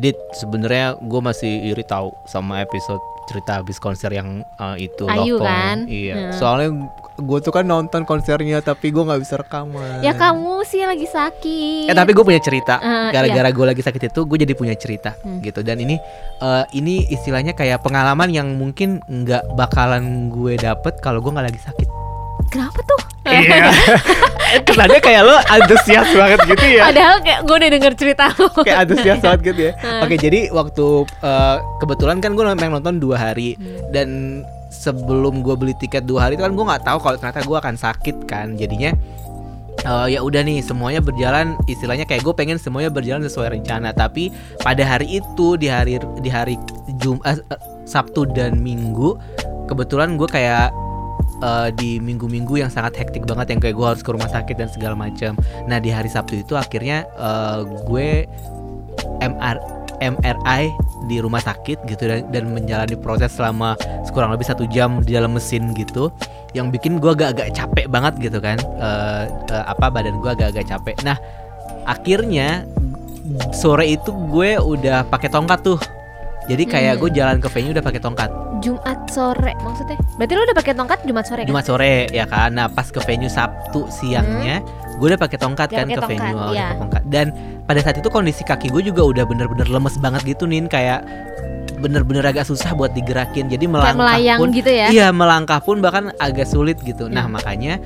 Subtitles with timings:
[0.00, 5.36] Dit, sebenarnya gue masih iri tahu sama episode cerita habis konser yang uh, itu Ayu
[5.36, 5.84] Love kan?
[5.84, 6.14] Iya.
[6.16, 6.32] Hmm.
[6.32, 6.68] Soalnya
[7.20, 10.00] gue tuh kan nonton konsernya tapi gue nggak bisa rekaman.
[10.00, 11.92] Ya kamu sih lagi sakit.
[11.92, 12.80] Eh tapi gue punya cerita.
[12.80, 15.44] Eh, Gara-gara gue lagi sakit itu gue jadi punya cerita Hmm.
[15.44, 15.60] gitu.
[15.60, 16.00] Dan ini
[16.40, 21.60] eh, ini istilahnya kayak pengalaman yang mungkin nggak bakalan gue dapet kalau gue nggak lagi
[21.60, 21.88] sakit.
[22.48, 23.09] Kenapa tuh?
[23.32, 23.70] Iya.
[24.66, 26.82] Kesannya kayak lo antusias banget gitu ya.
[26.90, 28.46] Padahal kayak gue udah denger cerita lu.
[28.60, 29.72] kayak antusias banget gitu ya.
[29.78, 30.02] Hmm.
[30.02, 33.90] Oke, jadi waktu eh, kebetulan kan gue memang nonton dua hari Hmm.
[33.90, 34.08] dan
[34.70, 37.74] sebelum gue beli tiket dua hari itu kan gue nggak tahu kalau ternyata gue akan
[37.74, 38.54] sakit kan.
[38.54, 38.90] Jadinya
[39.80, 43.94] eh, ya udah nih semuanya berjalan istilahnya kayak gue pengen semuanya berjalan sesuai rencana.
[43.94, 46.58] Tapi pada hari itu di hari di hari
[46.98, 47.38] Jumat
[47.86, 49.14] Sabtu dan Minggu
[49.66, 50.74] kebetulan gue kayak
[51.42, 54.68] eh, di minggu-minggu yang sangat hektik banget yang kayak gue harus ke rumah sakit dan
[54.70, 55.34] segala macam.
[55.66, 58.28] Nah di hari Sabtu itu akhirnya eh, gue
[59.20, 60.72] MR MRI
[61.12, 63.76] di rumah sakit gitu dan, dan menjalani proses selama
[64.10, 66.10] kurang lebih satu jam di dalam mesin gitu
[66.50, 68.58] yang bikin gue agak-agak capek banget gitu kan.
[68.58, 70.96] Eh, eh, apa badan gue agak-agak capek.
[71.06, 71.16] Nah
[71.86, 72.66] akhirnya
[73.54, 75.78] sore itu gue udah pakai tongkat tuh
[76.46, 77.02] jadi kayak Hmm.
[77.02, 79.96] gue jalan ke venue udah pakai tongkat Jumat sore maksudnya.
[80.14, 81.48] Berarti lu udah pakai tongkat Jumat sore kan?
[81.48, 82.50] Jumat sore ya kan.
[82.52, 84.60] Nah pas ke venue Sabtu siangnya,
[84.94, 86.68] gue udah pakai tongkat Udah kan pakai ke tongkat, venue, iya.
[86.76, 87.02] tongkat.
[87.06, 87.26] Dan
[87.64, 91.00] pada saat itu kondisi kaki gue juga udah bener-bener lemes banget gitu nih, kayak
[91.78, 93.48] bener-bener agak susah buat digerakin.
[93.48, 94.86] Jadi Kayak melangkah melayang pun, gitu ya.
[94.90, 97.08] iya melangkah pun bahkan agak sulit gitu.
[97.08, 97.40] Nah Hmm.
[97.40, 97.80] makanya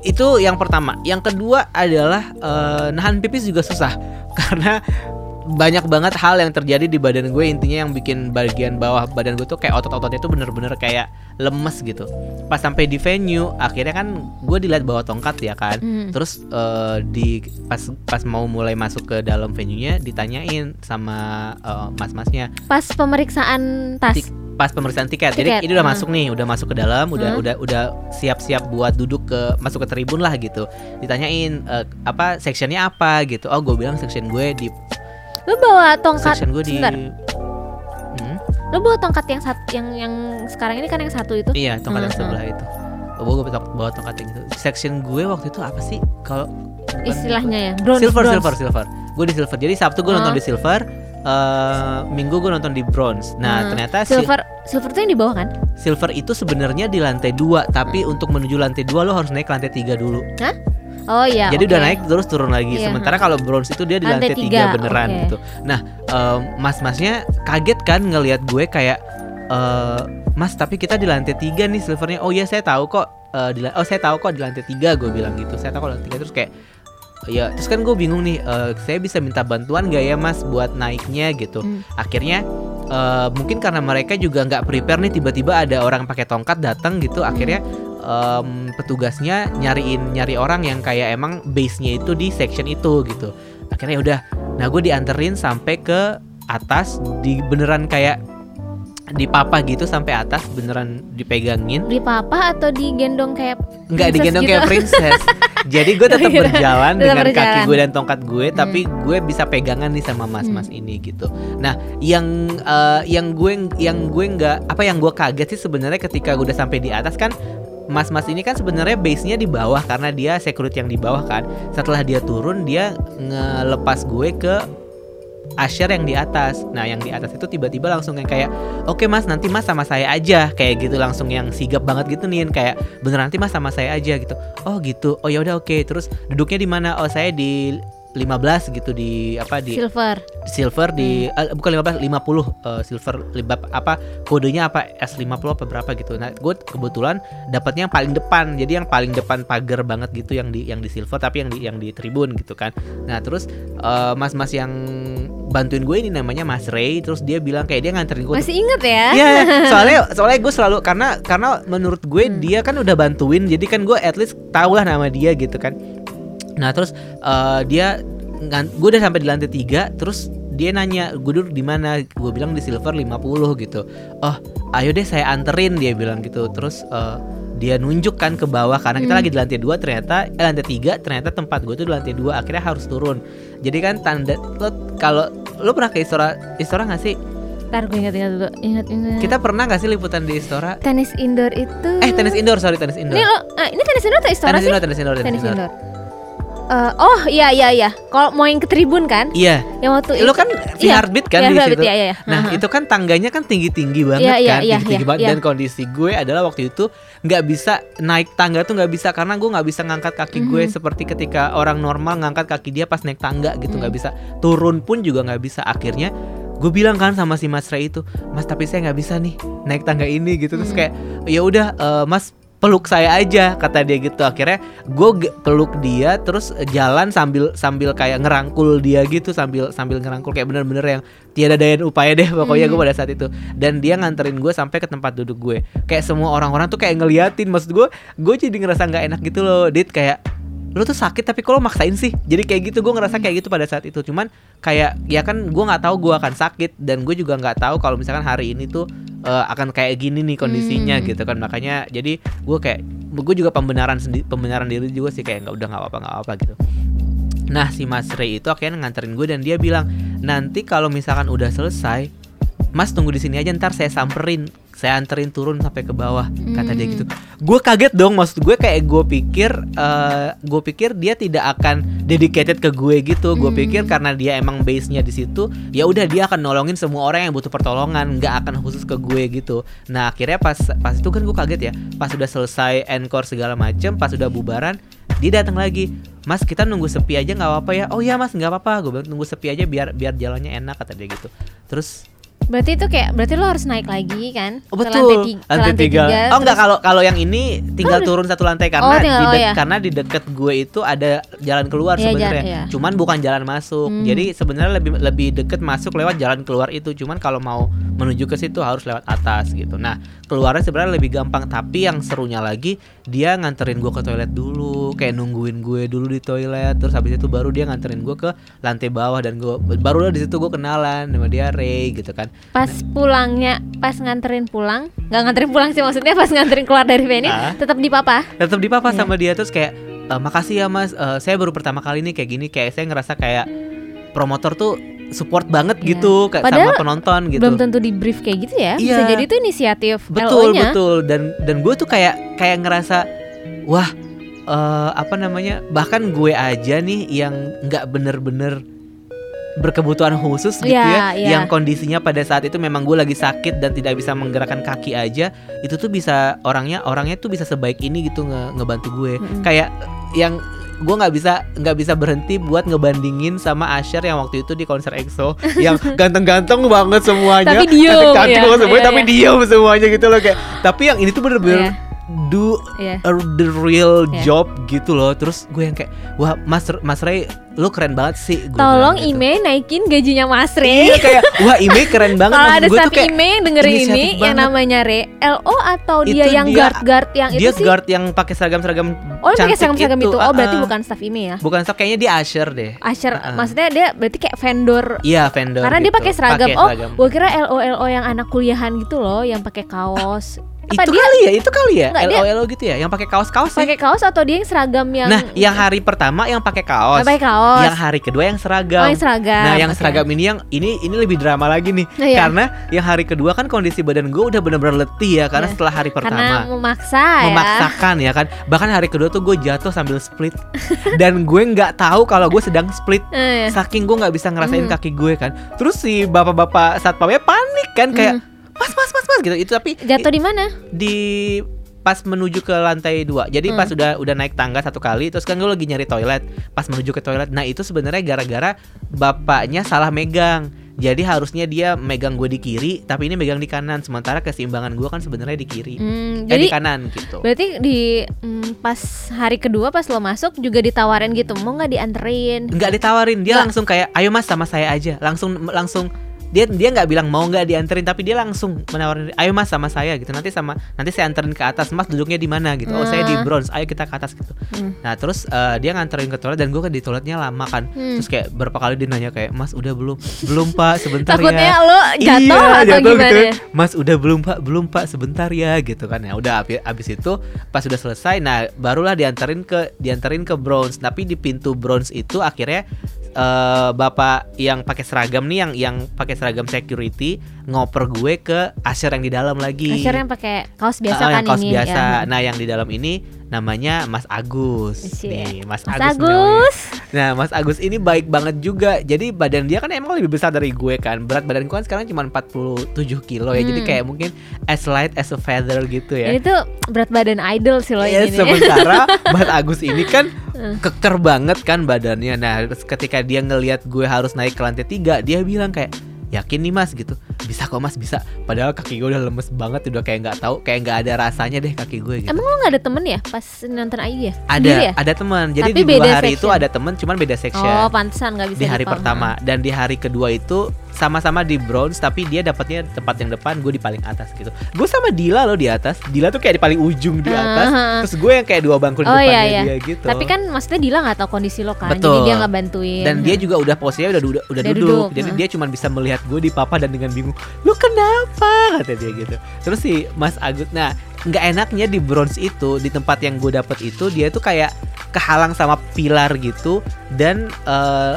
[0.00, 0.98] itu yang pertama.
[1.04, 3.94] Yang kedua adalah eh, nahan pipis juga susah
[4.40, 4.82] karena
[5.50, 9.44] banyak banget hal yang terjadi di badan gue intinya yang bikin bagian bawah badan gue
[9.44, 12.06] tuh kayak otot-ototnya tuh bener-bener kayak lemes gitu
[12.46, 14.06] pas sampai di venue akhirnya kan
[14.40, 16.12] gue dilihat bawa tongkat ya kan Hmm.
[16.12, 21.18] terus eh, di pas pas mau mulai masuk ke dalam venue-nya ditanyain sama
[21.56, 23.60] eh, mas-masnya Pas pemeriksaan
[23.96, 24.14] tas.
[24.14, 25.32] Tik- pas pemeriksaan tiket.
[25.32, 25.92] Jadi Tiket, ini udah hmm.
[25.96, 27.40] masuk nih, udah masuk ke dalam, udah Hmm.
[27.40, 30.68] udah udah siap-siap buat duduk ke masuk ke tribun lah gitu.
[31.00, 33.48] Ditanyain eh, apa sectionnya apa gitu.
[33.48, 34.68] Oh, gue bilang section gue di
[35.50, 36.34] Lu bawa tongkat.
[36.36, 36.94] section gue di sebentar.
[36.94, 38.36] Hmm,
[38.70, 40.12] Lu bawa tongkat yang satu yang yang
[40.46, 41.50] sekarang ini kan yang satu itu.
[41.52, 42.64] iya, tongkat yang Hmm, sebelah itu.
[43.18, 44.40] Oh, gue bawa, bawa tongkat yang itu.
[44.56, 45.98] Section gue waktu itu apa sih?
[46.22, 46.46] Kalau
[47.02, 47.72] Istilahnya ya.
[47.76, 48.34] Bronze, silver, bronze.
[48.36, 48.84] silver, silver.
[49.12, 49.56] Gue di silver.
[49.56, 50.36] Jadi Sabtu gue nonton Ah.
[50.36, 50.80] di silver,
[51.20, 53.34] eh Minggu gue nonton di bronze.
[53.36, 53.68] Nah, Hmm.
[53.74, 55.48] ternyata si- Silver, silver tuh yang di bawah kan?
[55.74, 59.52] silver itu sebenarnya di lantai dua, tapi untuk menuju lantai dua lo harus naik ke
[59.52, 60.20] lantai tiga dulu.
[61.10, 61.50] Oh iya.
[61.50, 61.70] Jadi oke.
[61.74, 62.78] udah naik terus turun lagi.
[62.78, 65.18] Iya, Sementara kalau bronze itu dia di Lantai lantai, tiga, beneran oke.
[65.26, 65.36] gitu.
[65.66, 68.98] Nah, em, mas-masnya kaget kan ngelihat gue kayak
[69.50, 70.02] eh
[70.38, 72.22] Mas, tapi kita di lantai tiga nih silvernya.
[72.22, 73.10] Oh iya, saya tahu kok.
[73.34, 75.58] eh, di oh saya tahu kok di lantai tiga gue bilang gitu.
[75.58, 76.50] Saya tahu kok lantai tiga terus kayak
[77.28, 78.38] ya terus kan gue bingung nih.
[78.40, 81.60] eh, saya bisa minta bantuan gak ya Mas buat naiknya gitu.
[81.60, 81.82] Hmm.
[81.98, 82.46] Akhirnya
[82.86, 87.26] eh, mungkin karena mereka juga nggak prepare nih tiba-tiba ada orang pakai tongkat datang gitu.
[87.26, 87.58] Akhirnya
[88.10, 93.30] em, petugasnya nyariin nyari orang yang kayak emang base-nya itu di section itu gitu.
[93.70, 94.18] Akhirnya ya udah,
[94.58, 98.18] nah gue dianterin sampai ke atas di beneran kayak
[99.10, 103.58] di papa gitu sampai atas beneran dipegangin Di papa atau digendong kayak
[103.90, 104.54] nggak digendong gitu.
[104.54, 105.18] kayak princess
[105.74, 107.58] jadi gue tetap Kira- berjalan tetap dengan kaki berjalan.
[107.58, 107.66] Hmm.
[107.66, 111.26] gue dan tongkat gue tapi gue bisa pegangan nih sama mas-mas ini gitu
[111.58, 112.22] nah yang
[112.56, 116.54] eh, yang gue yang gue nggak apa yang gue kaget sih sebenarnya ketika gue udah
[116.56, 117.34] sampai di atas kan
[117.90, 121.42] Mas-mas ini kan sebenarnya base-nya di bawah karena dia security yang di bawah kan.
[121.74, 124.54] Setelah dia turun dia ngelepas gue ke
[125.58, 126.62] Asher yang di atas.
[126.70, 128.52] Nah, yang di atas itu tiba-tiba langsung yang kayak,
[128.86, 132.46] "Oke, Mas, nanti Mas sama saya aja." Kayak gitu langsung yang sigap banget gitu nih,
[132.54, 134.34] kayak bener nanti Mas sama saya aja gitu.
[134.62, 135.18] Oh, gitu.
[135.26, 135.74] Oh, ya udah oke.
[135.82, 136.88] Terus duduknya di mana?
[137.02, 137.74] Oh, saya di
[138.10, 140.18] 15 gitu di apa di silver.
[140.50, 143.94] silver di eh, bukan 15 50 eh, silver libab apa
[144.26, 146.18] kodenya apa S50 apa berapa gitu.
[146.18, 147.22] Nah, gue kebetulan
[147.54, 148.58] dapatnya yang paling depan.
[148.58, 151.58] Jadi yang paling depan pagar banget gitu yang di yang di silver tapi yang di
[151.62, 152.74] yang di tribun gitu kan.
[153.06, 153.46] Nah, terus
[153.78, 154.70] eh, mas-mas yang
[155.50, 158.80] bantuin gue ini namanya Mas Ray terus dia bilang kayak dia nganterin gue Masih inget
[158.86, 159.06] ya?
[159.18, 159.28] Iya,
[159.74, 162.38] soalnya soalnya gue selalu karena karena menurut gue Hmm.
[162.38, 165.74] dia kan udah bantuin, jadi kan gue at least tau lah nama dia gitu kan.
[166.60, 167.98] Nah terus eh, dia
[168.40, 172.52] gue udah sampai di lantai tiga, terus dia nanya gue duduk di mana, gue bilang
[172.52, 173.08] di silver 50
[173.58, 173.80] gitu.
[174.20, 174.36] Oh,
[174.70, 176.48] ayo deh saya anterin dia bilang gitu.
[176.48, 177.16] Terus eh,
[177.56, 179.20] dia nunjuk kan ke bawah karena kita Hmm.
[179.20, 182.40] lagi di lantai dua ternyata eh, lantai tiga ternyata tempat gue tuh di lantai dua
[182.40, 183.20] akhirnya harus turun.
[183.60, 187.12] Jadi kan tanda lo kalau lo pernah ke Istora Istora nggak sih?
[187.68, 188.48] Ntar gue ingat-ingat dulu.
[188.58, 189.18] Ingat-ingat.
[189.20, 190.80] Kita pernah nggak sih liputan di Istora?
[190.80, 191.92] tenis indoor itu.
[192.00, 193.14] Eh tenis indoor sorry tenis indoor.
[193.14, 194.68] Ini lo, ah, ini tenis indoor atau istora tenis sih?
[194.68, 195.56] indoor tenis indoor tenis, Tenis indoor.
[195.68, 195.89] indoor.
[196.70, 197.90] Eh, oh iya iya iya.
[198.08, 199.26] Kalau mau yang ke tribun kan?
[199.32, 201.82] Iya, Yang waktu itu- kan di iya, heartbeat kan iya, di Heartbeat, situ.
[201.82, 202.16] iya, iya, iya.
[202.24, 202.54] Nah Aha.
[202.54, 205.20] itu kan tangganya kan tinggi-tinggi banget Iya, iya, kan, iya, tinggi-tinggi iya, banget.
[205.20, 205.28] iya.
[205.28, 206.84] Dan kondisi gue adalah waktu itu
[207.20, 210.70] nggak bisa naik tangga tuh nggak bisa karena gue nggak bisa ngangkat kaki gue Mhm.
[210.70, 214.14] seperti ketika orang normal ngangkat kaki dia pas naik tangga gitu nggak bisa.
[214.38, 215.60] Turun pun juga nggak bisa.
[215.60, 216.14] Akhirnya
[216.54, 219.34] gue bilang kan sama si Mas Ray itu, Mas tapi saya nggak bisa nih
[219.64, 220.54] naik tangga ini gitu.
[220.54, 220.78] Terus Hmm.
[220.78, 220.92] kayak
[221.26, 224.20] ya udah eh, Mas peluk saya aja kata dia gitu.
[224.20, 230.36] Akhirnya gue peluk dia terus jalan sambil sambil kayak ngerangkul dia gitu sambil sambil ngerangkul
[230.36, 231.02] kayak bener-bener yang
[231.32, 232.84] tiada daya upaya deh pokoknya gue Hmm.
[232.84, 233.26] pada saat itu.
[233.56, 235.56] Dan dia nganterin gue sampai ke tempat duduk gue.
[235.88, 237.88] Kayak semua orang-orang tuh kayak ngeliatin maksud gue
[238.20, 239.88] gue jadi ngerasa nggak enak gitu loh dit.
[239.88, 240.20] Kayak
[240.70, 242.12] lu tuh sakit tapi lo maksain sih?
[242.28, 244.04] Jadi kayak gitu gue ngerasa kayak gitu pada saat itu.
[244.04, 244.28] Cuman
[244.60, 247.96] kayak ya kan gue nggak tahu gue akan sakit dan gue juga nggak tahu kalau
[247.96, 248.84] misalkan hari ini tuh
[249.20, 251.06] eh, akan kayak gini nih kondisinya Hmm.
[251.06, 252.80] gitu kan makanya jadi gue kayak
[253.10, 256.32] gue juga pembenaran sendiri pembenaran diri juga sih kayak nggak udah nggak apa-apa nggak apa
[256.38, 256.54] gitu
[257.50, 259.90] nah si Mas Ray itu akhirnya nganterin gue dan dia bilang
[260.22, 262.19] nanti kalau misalkan udah selesai
[262.70, 264.46] Mas tunggu di sini aja ntar saya samperin.
[264.70, 266.24] Saya anterin turun sampai ke bawah
[266.56, 266.92] kata dia Hmm.
[266.96, 267.04] gitu.
[267.36, 272.64] Gue kaget dong maksud gue kayak gue pikir eh gue pikir dia tidak akan dedicated
[272.64, 273.36] ke gue gitu.
[273.36, 273.60] Gue Hmm.
[273.60, 277.28] pikir karena dia emang base nya di situ ya udah dia akan nolongin semua orang
[277.28, 279.68] yang butuh pertolongan nggak akan khusus ke gue gitu.
[279.92, 281.72] Nah akhirnya pas pas itu kan gue kaget ya.
[282.00, 284.80] Pas udah selesai encore segala macem pas udah bubaran
[285.20, 285.92] dia datang lagi
[286.24, 287.84] Mas kita nunggu sepi aja nggak apa-apa ya?
[287.92, 288.72] Oh iya mas nggak apa-apa.
[288.84, 291.32] Gue bilang nunggu sepi aja biar biar jalannya enak kata dia gitu.
[291.64, 292.04] Terus
[292.50, 294.58] Berarti itu kayak berarti lo harus naik lagi kan?
[294.68, 296.02] Oh Ke betul, ke lantai tiga.
[296.34, 299.24] Oh enggak kalau kalau yang ini tinggal Oh, turun satu lantai karena Oh, tinggal- di
[299.24, 299.52] oh, dek- iya.
[299.54, 302.42] karena di deket gue itu ada jalan keluar Iya, sebenarnya.
[302.42, 302.62] iya.
[302.66, 303.86] Cuman bukan jalan masuk.
[303.86, 304.02] Hmm.
[304.02, 306.90] Jadi sebenarnya lebih lebih deket masuk lewat jalan keluar itu.
[306.92, 309.76] Cuman kalau mau menuju ke situ harus lewat atas gitu.
[309.76, 309.94] Nah,
[310.24, 315.14] keluarnya sebenarnya lebih gampang tapi yang serunya lagi dia nganterin gue ke toilet dulu, kayak
[315.14, 316.74] nungguin gue dulu di toilet.
[316.74, 320.34] Terus habis itu baru dia nganterin gue ke lantai bawah dan gue baru di situ
[320.34, 322.26] gue kenalan sama dia Ray gitu kan.
[322.50, 327.28] Pas pulangnya, pas nganterin pulang, nggak nganterin pulang sih maksudnya pas nganterin keluar dari venue,
[327.28, 327.54] Ah.
[327.54, 328.26] tetap di papa.
[328.34, 328.96] tetap di papa Iya.
[328.96, 329.70] sama dia terus kayak
[330.04, 333.14] "E, makasih ya mas Eh, saya baru pertama kali nih kayak gini kayak saya ngerasa
[333.14, 333.46] kayak
[334.10, 334.74] promotor tuh
[335.10, 335.86] support banget Iya.
[335.92, 338.74] gitu kayak sama Padahal penonton gitu Belum tentu di brief kayak gitu ya.
[338.76, 339.08] Bisa Iya.
[339.08, 340.62] jadi itu inisiatif betul LO-nya.
[340.68, 342.98] betul dan dan gue tuh kayak kayak ngerasa
[343.64, 343.86] wah
[344.42, 348.66] eh, apa namanya bahkan gue aja nih yang nggak bener-bener
[349.56, 351.28] berkebutuhan khusus gitu Iya, ya iya.
[351.32, 355.34] yang kondisinya pada saat itu memang gue lagi sakit dan tidak bisa menggerakkan kaki aja
[355.60, 359.42] itu tuh bisa orangnya orangnya tuh bisa sebaik ini gitu nge- ngebantu gue Mm-mm.
[359.42, 359.74] kayak
[360.12, 360.38] yang
[360.78, 364.94] gue nggak bisa nggak bisa berhenti buat ngebandingin sama Asher yang waktu itu di konser
[364.94, 368.42] EXO yang ganteng-ganteng banget semuanya Tapi diem, cantik-cantik ya.
[368.42, 369.08] banget semuanya Iya, tapi iya.
[369.28, 371.72] diem semuanya gitu loh kayak tapi yang ini tuh bener-bener Iya.
[372.26, 372.98] Do Iya.
[373.00, 374.22] a- the real Iya.
[374.22, 378.38] job gitu loh terus gue yang kayak wah Mas Mas Ray lu keren banget sih
[378.44, 379.10] gue Tolong gitu.
[379.12, 380.98] Ime naikin gajinya Mas Iya Re.
[380.98, 384.16] kayak wah Ime keren banget Kalau ada gue staff kayak Ime yang dengerin ini inisiatif
[384.20, 387.64] yang namanya Re, LO atau dia Itu yang dia- guard-guard yang dia itu sih?
[387.64, 390.16] guard yang pakai seragam-seragam Oh, yang pakai cantik seragam-seragam itu.
[390.16, 391.36] Oh, ah, berarti bukan staff Ime ya?
[391.38, 393.34] bukan staff kayaknya dia Asher deh Asher, Ah, ah.
[393.34, 395.98] maksudnya dia berarti kayak vendor iya vendor Karena dia gitu.
[396.00, 396.48] pakai seragam.
[396.52, 396.90] Oh, seragam.
[396.94, 400.40] gua kira LO LO yang anak kuliahan gitu loh, yang pakai kaos.
[400.70, 403.06] Apa itu dia kali ya itu kali ya Nggak, dia- LOLO gitu ya yang pakai
[403.06, 406.62] kaos-kaos sih pakai kaos atau dia yang seragam yang nah yang hari pertama yang pakai
[406.62, 407.62] kaos pakai kaos.
[407.62, 409.42] yang hari kedua yang seragam Oh, yang seragam.
[409.42, 409.78] Nah, yang Oke.
[409.78, 411.86] seragam ini yang ini ini lebih drama lagi nih.
[411.90, 412.18] Oh, iya.
[412.20, 415.52] Karena yang hari kedua kan kondisi badan gue udah bener-bener letih ya karena Iya.
[415.52, 417.26] setelah hari Karena pertama memaksa ya.
[417.26, 418.26] memaksakan ya kan.
[418.46, 420.32] Bahkan hari kedua tuh gue jatuh sambil split
[421.00, 423.02] dan gue nggak tahu kalau gue sedang split.
[423.10, 424.70] Eh, Saking gue nggak bisa ngerasain Mm.
[424.70, 425.30] kaki gue kan.
[425.56, 428.29] Terus si bapak-bapak satpamnya panik kan kayak Mm.
[428.60, 429.34] Mas mas mas mas gitu.
[429.34, 430.44] Itu tapi jatuh di mana?
[430.70, 430.96] di
[431.80, 433.56] pas menuju ke lantai dua jadi Hmm.
[433.56, 436.20] pas udah udah naik tangga satu kali terus kan gue lagi nyari toilet
[436.52, 438.52] pas menuju ke toilet nah itu sebenarnya gara-gara
[438.90, 443.80] bapaknya salah megang jadi harusnya dia megang gue di kiri tapi ini megang di kanan
[443.80, 447.78] sementara keseimbangan gue kan sebenarnya di kiri Hmm, eh, jadi di kanan gitu berarti di
[448.04, 448.76] mm, pas
[449.10, 452.42] hari kedua pas lo masuk juga ditawarin gitu, mau nggak dianterin?
[452.50, 453.44] nggak ditawarin dia Nggak.
[453.48, 455.88] langsung kayak ayo mas sama saya aja langsung langsung
[456.30, 459.94] dia dia nggak bilang mau nggak dianterin tapi dia langsung menawarin ayo mas sama saya
[459.94, 463.02] gitu nanti sama nanti saya anterin ke atas mas duduknya di mana gitu oh saya
[463.02, 463.22] di Ah.
[463.22, 464.74] bronze ayo kita ke atas gitu Hmm.
[464.80, 467.98] nah terus eh, dia nganterin ke toilet dan gue kan di toiletnya lama kan Hmm.
[467.98, 471.58] terus kayak berapa kali dia nanya kayak mas udah belum belum pak sebentar Takutnya ya
[471.60, 473.10] lo jatuh iya, atau jatuh gimana?
[473.10, 473.22] gitu.
[473.50, 476.14] Mas udah belum pak, belum pak, sebentar ya gitu kan ya.
[476.14, 477.12] Udah abis, abis itu
[477.48, 480.78] pas udah selesai, nah barulah dianterin ke dianterin ke bronze.
[480.78, 482.62] Tapi di pintu bronze itu akhirnya
[483.14, 487.18] eh, bapak yang pakai seragam nih yang yang pakai seragam security
[487.50, 489.70] ngoper gue ke Asher yang di dalam lagi.
[489.72, 491.82] Asher yang pakai kaos biasa Ah, kan yang kaos ini biasa.
[491.98, 492.06] ya.
[492.06, 492.92] Nah, yang di dalam ini
[493.26, 494.78] namanya Mas Agus.
[495.00, 495.98] Nih, Mas, Mas Agus.
[495.98, 496.18] namanya.
[496.40, 496.56] Agus.
[496.90, 498.78] Nah, Mas Agus ini baik banget juga.
[498.80, 501.02] Jadi badan dia kan emang lebih besar dari gue kan.
[501.04, 503.40] Berat badan gue kan sekarang cuma 47 kilo ya.
[503.40, 503.68] Jadi Hmm.
[503.68, 504.10] kayak mungkin
[504.46, 506.10] as light as a feather gitu ya.
[506.10, 508.12] Ini tuh berat badan idol sih lo Ya, ini.
[508.12, 510.56] sementara Mas Agus ini kan Hmm.
[510.56, 512.14] keker banget kan badannya.
[512.16, 515.68] Nah, ketika dia ngelihat gue harus naik ke lantai tiga, dia bilang kayak
[516.10, 516.98] yakin nih mas gitu.
[517.24, 518.02] Bisa kok mas bisa.
[518.26, 521.54] Padahal kaki gue udah lemes banget udah kayak nggak tahu kayak nggak ada rasanya deh
[521.54, 522.10] kaki gue gitu.
[522.10, 524.14] Emang lo gak ada temen ya pas nonton AI ya?
[524.26, 524.72] ada Sendiri ya?
[524.74, 526.36] ada teman jadi Tapi di dua hari itu section.
[526.36, 527.46] ada teman cuman beda section.
[527.46, 529.14] Oh pantesan gak bisa di hari pertama.
[529.22, 533.52] Dan di hari kedua itu sama-sama di bronze tapi dia dapatnya tempat yang depan gue
[533.52, 536.58] di paling atas gitu gue sama Dila loh di atas Dila tuh kayak di paling
[536.58, 537.80] ujung di atas Ah.
[537.80, 539.42] terus gue yang kayak dua bangku di Oh, depannya iya, iya.
[539.44, 541.92] dia gitu Tapi kan maksudnya Dila gak tahu kondisi lo kan Betul.
[541.92, 544.58] Jadi dia gak bantuin dan dia juga udah posisinya udah udah, udah duduk.
[544.60, 545.18] duduk, jadi heeh.
[545.18, 549.16] dia cuma bisa melihat gue di papa dan dengan bingung lu kenapa kata dia gitu
[549.40, 553.58] terus si Mas Agus nah nggak enaknya di bronze itu di tempat yang gue dapet
[553.64, 554.52] itu dia tuh kayak
[554.90, 556.60] kehalang sama pilar gitu
[556.90, 557.96] dan eh,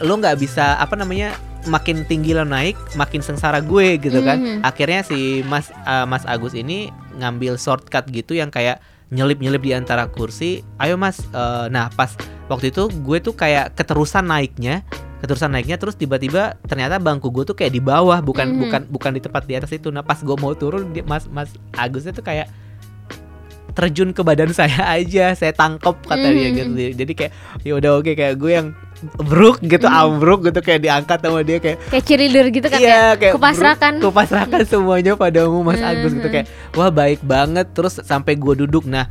[0.00, 1.34] lo nggak bisa apa namanya
[1.68, 4.58] makin tinggi lo naik makin sengsara gue gitu kan Mhm.
[4.62, 10.04] akhirnya si Mas eh, Mas Agus ini ngambil shortcut gitu yang kayak nyelip-nyelip di antara
[10.06, 10.60] kursi.
[10.76, 12.12] Ayo Mas, eh, nah pas
[12.46, 14.84] waktu itu gue tuh kayak keterusan naiknya,
[15.18, 18.60] keterusan naiknya terus tiba-tiba ternyata bangku gue tuh kayak di bawah, bukan Mhm.
[18.60, 19.88] bukan bukan di tempat di atas itu.
[19.88, 22.52] Nah pas gue mau turun, dia, Mas Mas Agusnya tuh kayak
[23.72, 26.54] terjun ke badan saya aja, saya tangkep kata dia Mhm.
[26.54, 26.70] gitu.
[26.98, 27.32] Jadi kayak
[27.62, 28.68] ya udah oke kayak gue yang
[29.16, 29.94] bruk gitu, Mhm.
[29.94, 33.92] ambruk gitu kayak diangkat sama dia kayak Kayak cheerleader gitu kan Iya, kayak kayak kupasrahkan.
[33.94, 36.34] bro- kupasrahkan semuanya padamu Mas Agus gitu Mhm.
[36.34, 39.06] kayak wah baik banget terus sampai gue duduk nah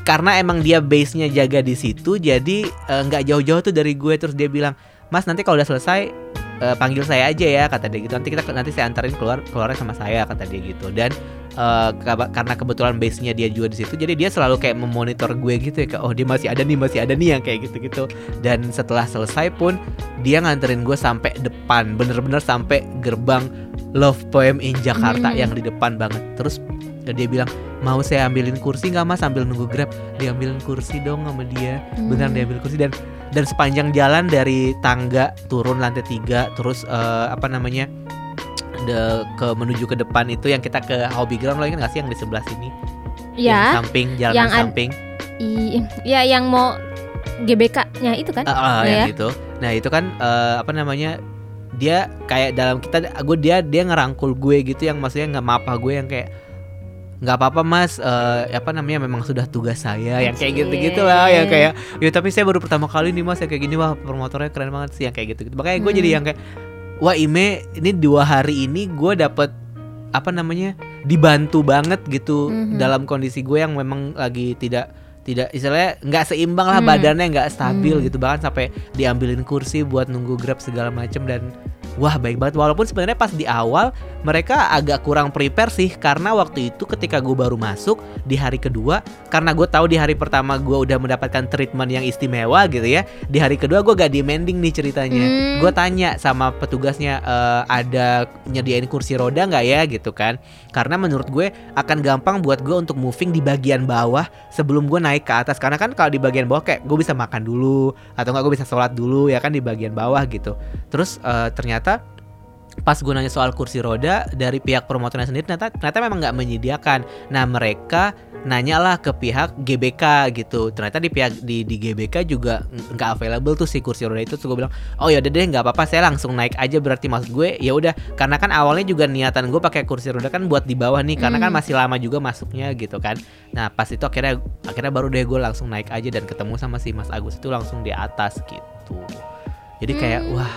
[0.00, 4.32] karena emang dia base-nya jaga di situ jadi eh, nggak jauh-jauh tuh dari gue terus
[4.32, 4.72] dia bilang
[5.08, 6.00] Mas nanti kalau udah selesai
[6.58, 9.76] eh, panggil saya aja ya kata dia gitu nanti kita nanti saya antarin keluar keluarnya
[9.76, 11.10] sama saya kata dia gitu dan
[11.98, 15.84] kaba- karena kebetulan base-nya dia juga di situ jadi dia selalu kayak memonitor gue gitu
[15.84, 18.08] ya kayak oh dia masih ada nih masih ada nih yang kayak gitu-gitu.
[18.40, 19.76] Dan setelah selesai pun
[20.20, 23.44] dia nganterin gue sampai depan bener-bener sampai gerbang
[23.92, 25.38] Love Poem in Jakarta Hmm.
[25.38, 26.20] yang di depan banget.
[26.40, 26.56] Terus
[27.02, 29.20] dia bilang mau saya ambilin kursi nggak mas?
[29.20, 31.82] Sambil nunggu grab diambilin kursi dong sama dia.
[31.94, 32.16] Hmm.
[32.16, 32.80] diambil kursi.
[32.80, 32.92] Dan
[33.32, 37.88] dan sepanjang jalan dari tangga turun lantai tiga terus eh, apa namanya
[38.82, 39.00] de,
[39.34, 42.08] ke menuju ke depan itu yang kita ke hobby ground lo ingat nggak sih yang
[42.08, 42.68] di sebelah sini
[43.32, 44.90] yang Ya, samping jalan Yang samping
[45.38, 46.76] i- ya yang mau
[47.42, 48.44] GBK-nya itu kan?
[48.44, 49.06] Ah, ah, Iya yang ya.
[49.10, 49.28] itu.
[49.58, 51.18] Nah itu kan eh, apa namanya?
[51.72, 55.92] Dia kayak dalam kita, gue dia dia ngerangkul gue gitu yang maksudnya nggak apa gue
[55.92, 56.28] yang kayak
[57.18, 60.82] nggak apa-apa mas eh, apa namanya memang sudah tugas saya yang kayak gitu Cie.
[60.90, 63.94] gitulah yang kayak ya tapi saya baru pertama kali nih mas yang kayak gini wah
[63.94, 66.16] promotornya keren banget sih yang kayak gitu, makanya gue jadi Hmm.
[66.18, 66.38] yang kayak
[67.02, 69.50] wah Ime ini dua hari ini gue dapet
[70.12, 72.78] apa namanya dibantu banget gitu Mhm.
[72.78, 76.90] dalam kondisi gue yang memang lagi tidak tidak istilahnya nggak seimbang lah Hmm.
[76.90, 78.04] badannya nggak stabil Hmm.
[78.06, 81.50] gitu bahkan sampai diambilin kursi buat nunggu grab segala macem dan
[81.98, 82.54] wah baik banget.
[82.56, 83.90] Walaupun sebenarnya pas di awal
[84.22, 89.02] mereka agak kurang prepare sih karena waktu itu ketika gue baru masuk di hari kedua
[89.28, 93.42] karena gue tahu di hari pertama gue udah mendapatkan treatment yang istimewa gitu ya di
[93.42, 95.24] hari kedua gue gak demanding nih ceritanya.
[95.26, 95.58] Hmm.
[95.58, 99.80] gue tanya sama petugasnya "Eh, ada nyediain kursi roda nggak ya?
[99.90, 100.38] gitu kan
[100.72, 105.28] karena menurut gue akan gampang buat gue untuk moving di bagian bawah sebelum gue naik
[105.28, 105.60] ke atas.
[105.60, 108.66] Karena kan kalau di bagian bawah kayak gue bisa makan dulu atau nggak gue bisa
[108.66, 110.56] sholat dulu ya kan di bagian bawah gitu.
[110.88, 112.00] Terus eh, ternyata
[112.74, 117.00] pas gue nanya soal kursi roda dari pihak promotornya sendiri ternyata ternyata memang nggak menyediakan.
[117.28, 118.12] Nah mereka
[118.42, 120.02] nanyalah ke pihak GBK
[120.34, 120.70] gitu.
[120.70, 124.34] Ternyata di pihak di di GBK juga ng- nggak available tuh si kursi roda itu.
[124.34, 126.76] Terus gue bilang oh ya udah deh nggak apa-apa saya langsung naik aja.
[126.76, 127.92] Berarti maksud gue ya udah.
[128.12, 131.38] Karena kan awalnya juga niatan gue pakai kursi roda kan buat di bawah nih karena
[131.38, 131.58] kan Hmm.
[131.58, 133.14] masih lama juga masuknya gitu kan.
[133.50, 136.90] Nah pas itu akhirnya akhirnya baru deh gue langsung naik aja dan ketemu sama si
[136.90, 138.96] Mas Agus itu langsung di atas gitu.
[139.78, 140.34] Jadi kayak Hmm.
[140.34, 140.54] wah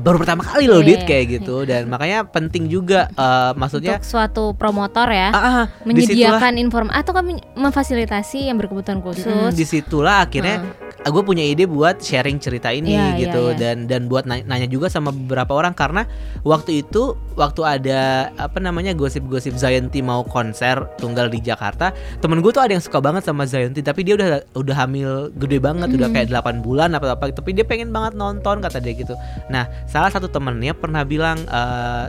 [0.00, 3.96] baru pertama kali loh Iya, dit iya, kayak gitu dan makanya penting juga eh, maksudnya
[3.96, 5.40] Untuk suatu promotor ya ah,
[5.80, 9.50] disitulah- menyediakan informasi atau kami memfasilitasi yang berkebutuhan Mm, khusus.
[9.52, 10.89] di situlah akhirnya Heeh.
[11.00, 13.56] Gue punya ide buat sharing cerita ini Iya, iya, gitu iya.
[13.56, 16.04] dan dan buat nanya, nanya juga sama beberapa orang karena
[16.44, 18.00] waktu itu waktu ada
[18.36, 21.90] apa namanya gosip-gosip Zayanti mau konser tunggal di Jakarta
[22.20, 25.56] temen gue tuh ada yang suka banget sama Zayanti tapi dia udah udah hamil gede
[25.56, 26.14] banget udah Mhm.
[26.14, 29.16] kayak 8 bulan apa apa tapi dia pengen banget nonton kata dia gitu
[29.48, 32.06] nah salah satu temennya pernah bilang eh,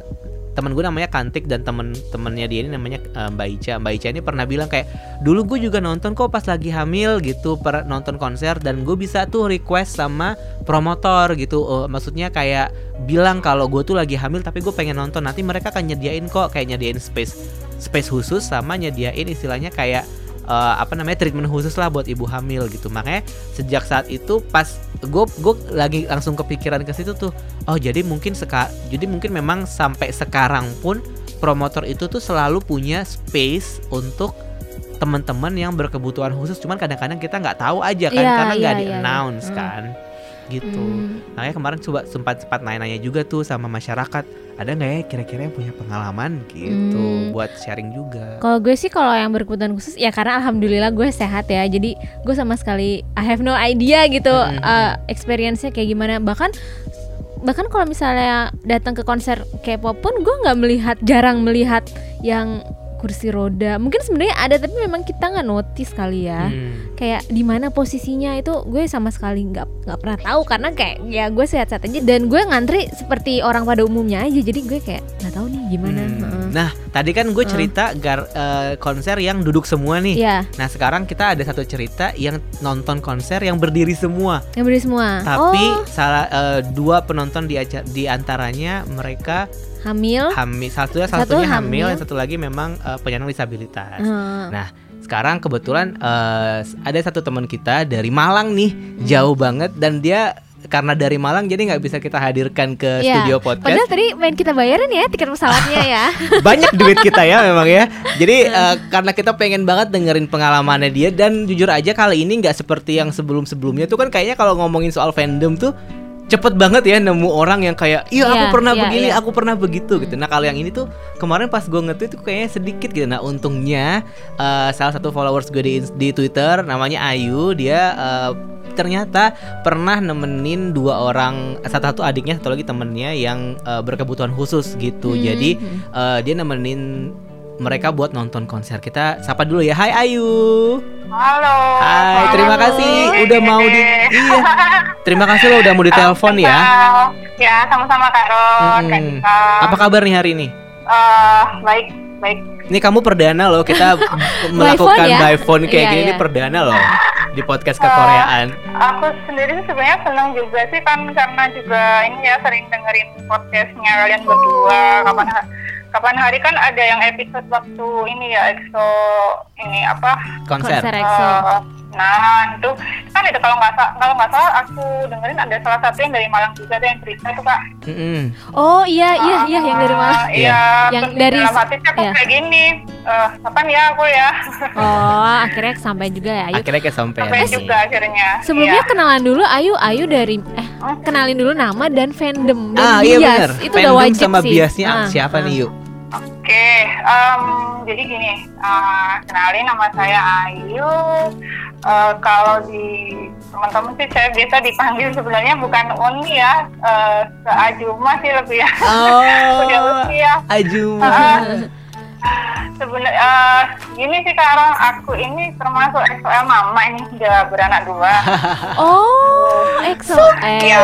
[0.52, 3.74] temen gue namanya Kantik dan temen-temennya dia ini namanya eh, Mbak Ica.
[3.80, 4.88] Mbak Ica ini pernah bilang kayak
[5.24, 9.28] dulu gue juga nonton kok pas lagi hamil gitu per nonton konser dan gue bisa
[9.28, 10.36] tuh request sama
[10.68, 11.64] promotor gitu.
[11.64, 12.72] Oh, maksudnya kayak
[13.08, 15.24] bilang kalau gue tuh lagi hamil tapi gue pengen nonton.
[15.24, 17.36] Nanti mereka akan nyediain kok kayak nyediain space
[17.82, 20.06] space khusus sama nyediain istilahnya kayak
[20.46, 22.88] eh, apa namanya treatment khusus lah buat ibu hamil gitu.
[22.90, 24.68] Makanya sejak saat itu pas
[25.02, 27.34] gue gue lagi langsung kepikiran ke situ tuh
[27.66, 31.02] oh jadi mungkin seka jadi mungkin memang sampai sekarang pun
[31.42, 34.38] promotor itu tuh selalu punya space untuk
[35.02, 36.62] teman-teman yang berkebutuhan khusus.
[36.62, 39.58] Cuman kadang-kadang kita nggak tahu aja kan Iya, karena nggak iya, di announce iya.
[39.58, 39.84] kan
[40.48, 41.22] gitu Hmm.
[41.34, 45.56] makanya kemarin coba sempat sempat nanya-nanya juga tuh sama masyarakat ada nggak ya kira-kira yang
[45.56, 47.30] punya pengalaman gitu Hmm.
[47.32, 51.48] buat sharing juga Kalau gue sih kalau yang berkebutuhan khusus ya karena alhamdulillah gue sehat
[51.48, 51.64] ya.
[51.64, 54.60] Jadi gue sama sekali I have no idea gitu Mm-mm.
[54.60, 56.20] uh, experience-nya kayak gimana.
[56.20, 56.52] Bahkan
[57.42, 61.82] bahkan kalau misalnya datang ke konser K-pop pun gue nggak melihat jarang melihat
[62.22, 62.62] yang
[63.02, 63.82] kursi roda.
[63.82, 66.54] Mungkin sebenarnya ada tapi memang kita nggak notice kali ya.
[66.54, 66.94] Hmm.
[66.94, 71.26] Kayak di mana posisinya itu gue sama sekali nggak nggak pernah tahu karena kayak ya
[71.34, 74.38] gue sehat-sehat aja dan gue ngantri seperti orang pada umumnya aja.
[74.38, 76.02] Jadi gue kayak nggak tahu nih gimana.
[76.06, 76.50] Hmm.
[76.52, 80.20] Nah, tadi kan gue cerita gar, eh, konser yang duduk semua nih.
[80.20, 84.44] Iya, Nah, sekarang kita ada satu cerita yang nonton konser yang berdiri semua.
[84.54, 85.24] yang berdiri semua.
[85.24, 87.56] Tapi oh, salah eh, dua penonton di
[87.96, 89.48] di antaranya mereka
[89.84, 90.30] hamil.
[90.32, 90.70] hamil.
[90.70, 91.86] Satu satunya hamil, hamil.
[91.90, 94.00] yang satu lagi memang eh, penyandang disabilitas.
[94.00, 94.46] Heeh.
[94.50, 94.68] Nah,
[95.02, 98.72] sekarang kebetulan eh, ada satu teman kita dari Malang nih,
[99.04, 103.26] jauh banget dan dia karena dari Malang jadi nggak bisa kita hadirkan ke Iya.
[103.26, 103.66] studio podcast.
[103.66, 106.06] Padahal tadi main kita bayarin ya tiket pesawatnya ya.
[106.48, 107.90] banyak duit kita ya memang ya.
[108.16, 112.54] Jadi eh, karena kita pengen banget dengerin pengalamannya dia dan jujur aja kali ini nggak
[112.54, 115.74] seperti yang sebelum-sebelumnya tuh kan kayaknya kalau ngomongin soal fandom tuh
[116.32, 119.20] cepet banget ya nemu orang yang kayak iya aku Iya, pernah iya, begini iya.
[119.20, 120.16] aku pernah begitu gitu.
[120.16, 120.88] Nah kalau yang ini tuh
[121.20, 123.08] kemarin pas gue nge-tweet tuh kayaknya sedikit gitu.
[123.08, 124.08] Nah untungnya
[124.40, 128.32] eh, salah satu followers gue di, di Twitter namanya Ayu dia eh,
[128.72, 129.36] ternyata
[129.68, 135.14] pernah nemenin dua orang satu satu adiknya satu lagi temennya yang eh, berkebutuhan khusus gitu.
[135.14, 135.78] Hmm, jadi hmm.
[135.92, 137.12] eh, dia nemenin
[137.62, 140.26] mereka buat nonton konser kita sapa dulu ya Hai Ayu
[141.06, 141.58] Halo.
[141.78, 142.64] Hai terima Halo.
[142.66, 143.82] kasih udah mau di
[144.18, 144.40] iya
[145.02, 146.58] terima kasih lo udah mau ditelepon ya
[147.38, 148.84] Ya, sama-sama Kak Ron.
[148.86, 149.38] Dika.
[149.66, 150.48] apa kabar nih hari ini
[150.84, 151.88] Eh, baik,
[152.20, 152.40] baik.
[152.68, 153.96] Ini kamu perdana loh kita
[154.58, 155.18] melakukan phone ya?
[155.18, 156.20] by phone kayak Iya, gini ini iya.
[156.20, 156.82] perdana loh
[157.32, 158.52] di podcast kekoreaan.
[158.76, 164.22] Aku sendiri sebenarnya senang juga sih kan karena juga ini ya sering dengerin podcastnya kalian
[164.22, 164.82] berdua.
[165.06, 165.28] Kapan
[165.92, 168.88] kapan hari kan ada yang episode waktu ini ya EXO
[169.60, 170.12] ini apa?
[170.46, 170.80] Konser.
[170.80, 171.28] Konser EXO.
[171.50, 172.72] eh, nah itu
[173.12, 176.56] kan ada kalau nggak kalau nggak salah aku dengerin ada salah satu yang dari Malang
[176.56, 177.60] juga ada yang cerita tuh kak.
[177.84, 178.32] Mm-mm.
[178.54, 180.16] Oh iya iya iya yang dari mana?
[180.16, 180.62] Ah, Iya.
[180.90, 182.12] Yang terus dari- dalam hati aku iya.
[182.14, 182.66] kayak gini.
[183.02, 184.30] eh kapan ya aku ya?
[184.80, 186.62] Oh akhirnya sampai juga ya Ayu.
[186.62, 187.24] Akhirnya kesampean.
[187.26, 187.52] Sampai nih.
[187.52, 188.28] juga akhirnya.
[188.42, 188.88] Sebelumnya Iya.
[188.88, 190.68] kenalan dulu Ayu Ayu dari eh
[191.02, 193.28] kenalin dulu nama dan fandom dan Ah iya bias.
[193.28, 193.52] benar.
[193.60, 194.50] Itu udah Fandom wajib sama sih.
[194.54, 195.44] biasnya Ah, siapa ah.
[195.44, 195.72] nih yuk?
[196.12, 197.44] Oke, em,
[197.88, 200.92] jadi gini, eh, kenalin nama saya Ayu.
[201.82, 203.16] Eh, kalau di
[203.48, 208.70] teman-teman sih saya biasa dipanggil sebenarnya bukan Uni ya, eh, ke Ajuma sih lebih ya.
[209.64, 210.34] Udah Oh, usia.
[210.52, 210.88] Aju.
[212.76, 213.62] Sebenarnya eh,
[213.96, 218.14] gini sih Kak aku ini termasuk XOL mama ini udah beranak dua.
[218.82, 220.82] Oh, XOL Iya.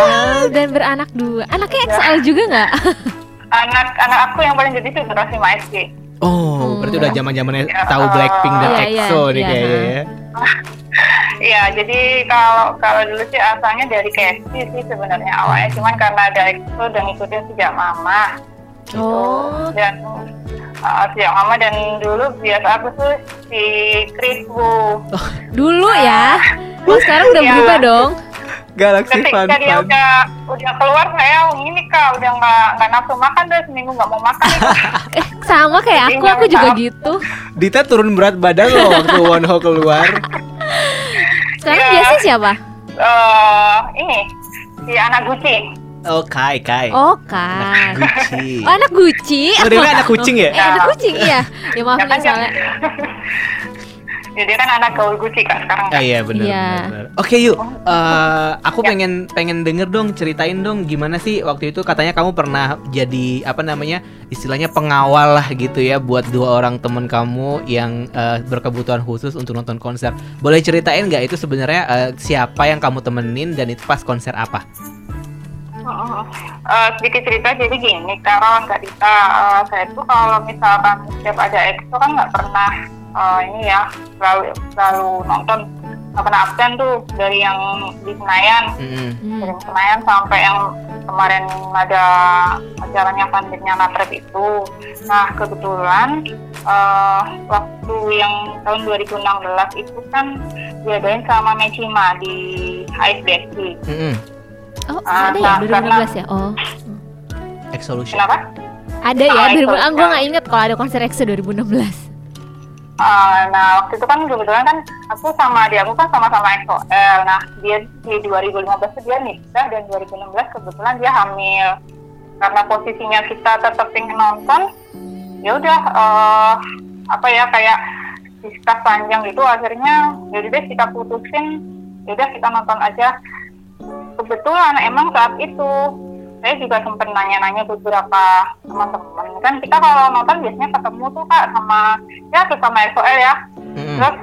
[0.50, 1.44] dan beranak dua.
[1.52, 2.72] Anaknya XOL juga nggak?
[3.50, 5.76] anak anak aku yang paling jadi itu kelas 5 SD.
[6.18, 10.04] Oh, berarti udah zaman-zamannya Ya, tahu Blackpink dan Iya, iya, EXO nih iya, kayaknya ya.
[11.38, 16.42] Iya, jadi kalau kalau dulu sih asalnya dari KFC sih sebenarnya awalnya, cuman karena ada
[16.50, 18.42] EXO dan ngikutin sejak mama.
[18.84, 18.98] gitu.
[18.98, 19.70] Oh.
[19.70, 20.02] Dan
[20.82, 23.14] uh, sejak mama dan dulu biasa aku tuh
[23.46, 23.62] si
[24.18, 24.98] Krisbu.
[25.54, 26.42] Dulu ya.
[26.84, 27.52] Oh, sekarang udah Iya.
[27.54, 28.10] berubah dong.
[28.76, 29.86] Galaxy Fun Ketika dia Fun.
[29.86, 30.10] udah
[30.48, 34.48] udah keluar saya ini kak udah nggak nggak nafsu makan deh seminggu nggak mau makan.
[35.18, 37.14] Eh, sama kayak aku, aku juga gitu.
[37.56, 40.06] Dita turun berat badan loh waktu Wonho keluar.
[41.58, 41.92] Sekarang Iya.
[41.92, 42.52] biasanya siapa?
[42.98, 44.20] Eh ini
[44.84, 45.58] si anak Gucci.
[46.08, 46.88] Oh, Kai, Kai.
[46.88, 47.94] Oh, Anak kan.
[48.00, 48.64] Gucci.
[48.64, 49.44] Oh, anak Gucci.
[49.60, 50.50] Oh, dia anak kucing ya?
[50.56, 51.40] Eh, anak kucing iya.
[51.76, 52.48] Ya maaf Ya nih kan,
[54.38, 55.89] Jadi kan anak gaul Gucci kak sekarang.
[55.89, 56.45] Ah iya benar.
[56.45, 56.67] Iya.
[56.86, 57.06] benar.
[57.17, 58.93] Oke yuk, Eh, aku Ya.
[58.93, 63.65] pengen pengen denger dong ceritain dong gimana sih waktu itu katanya kamu pernah jadi apa
[63.65, 69.34] namanya istilahnya pengawal lah gitu ya buat dua orang temen kamu yang eh, berkebutuhan khusus
[69.34, 70.13] untuk nonton konser.
[70.38, 74.62] Boleh ceritain nggak itu sebenarnya eh, siapa yang kamu temenin dan itu pas konser apa?
[75.88, 76.19] Uh,
[76.67, 81.60] uh, sedikit cerita jadi gini Carol Kak Dita uh, saya tuh kalau misalkan setiap ada
[81.71, 82.69] EXO kan nggak pernah
[83.18, 85.60] uh, ini ya selalu selalu nonton
[86.14, 87.58] nggak pernah absen tuh dari yang
[88.02, 89.10] di Senayan Mm-mm.
[89.22, 89.40] Hmm.
[89.42, 90.58] dari Senayan sampai yang
[91.04, 92.06] kemarin ada
[92.82, 94.48] acaranya pandemnya Natrep itu
[95.06, 96.26] nah kebetulan
[96.64, 99.14] uh, waktu yang tahun 2016
[99.78, 100.26] itu kan
[100.82, 102.36] diadain sama Mechima di
[102.90, 104.14] HSBSD Mm-mm.
[104.88, 106.26] Oh, Ah, ada ya nah, 2016 ya?
[106.32, 106.52] Oh.
[107.70, 108.16] Exolution.
[108.16, 108.48] kenapa?
[109.04, 110.08] Ada ya, Ah, 2000, itu, ah, gue ya.
[110.08, 112.07] nggak inget kalau ada konser EXO 2016.
[112.98, 114.78] Uh, nah waktu itu kan kebetulan kan
[115.14, 119.86] aku sama dia aku kan sama-sama XOL nah dia di 2015 tuh dia nikah dan
[119.86, 121.70] 2016 kebetulan dia hamil.
[122.38, 124.74] Karena posisinya kita tetap pengen nonton
[125.46, 126.54] ya udah uh,
[127.14, 127.78] apa ya kayak
[128.42, 129.46] diskus panjang gitu.
[129.46, 131.46] Akhirnya ya udah deh kita putusin.
[132.10, 133.18] Ya udah kita nonton aja.
[134.18, 135.70] Kebetulan emang saat itu
[136.41, 138.23] saya juga sempat nanya-nanya beberapa
[138.63, 139.28] teman-teman.
[139.41, 141.80] Kan kita kalau nonton biasanya ketemu tuh kak sama
[142.30, 143.34] ya sesama SOL ya.
[143.78, 143.97] Mm-mm.
[143.97, 144.17] terus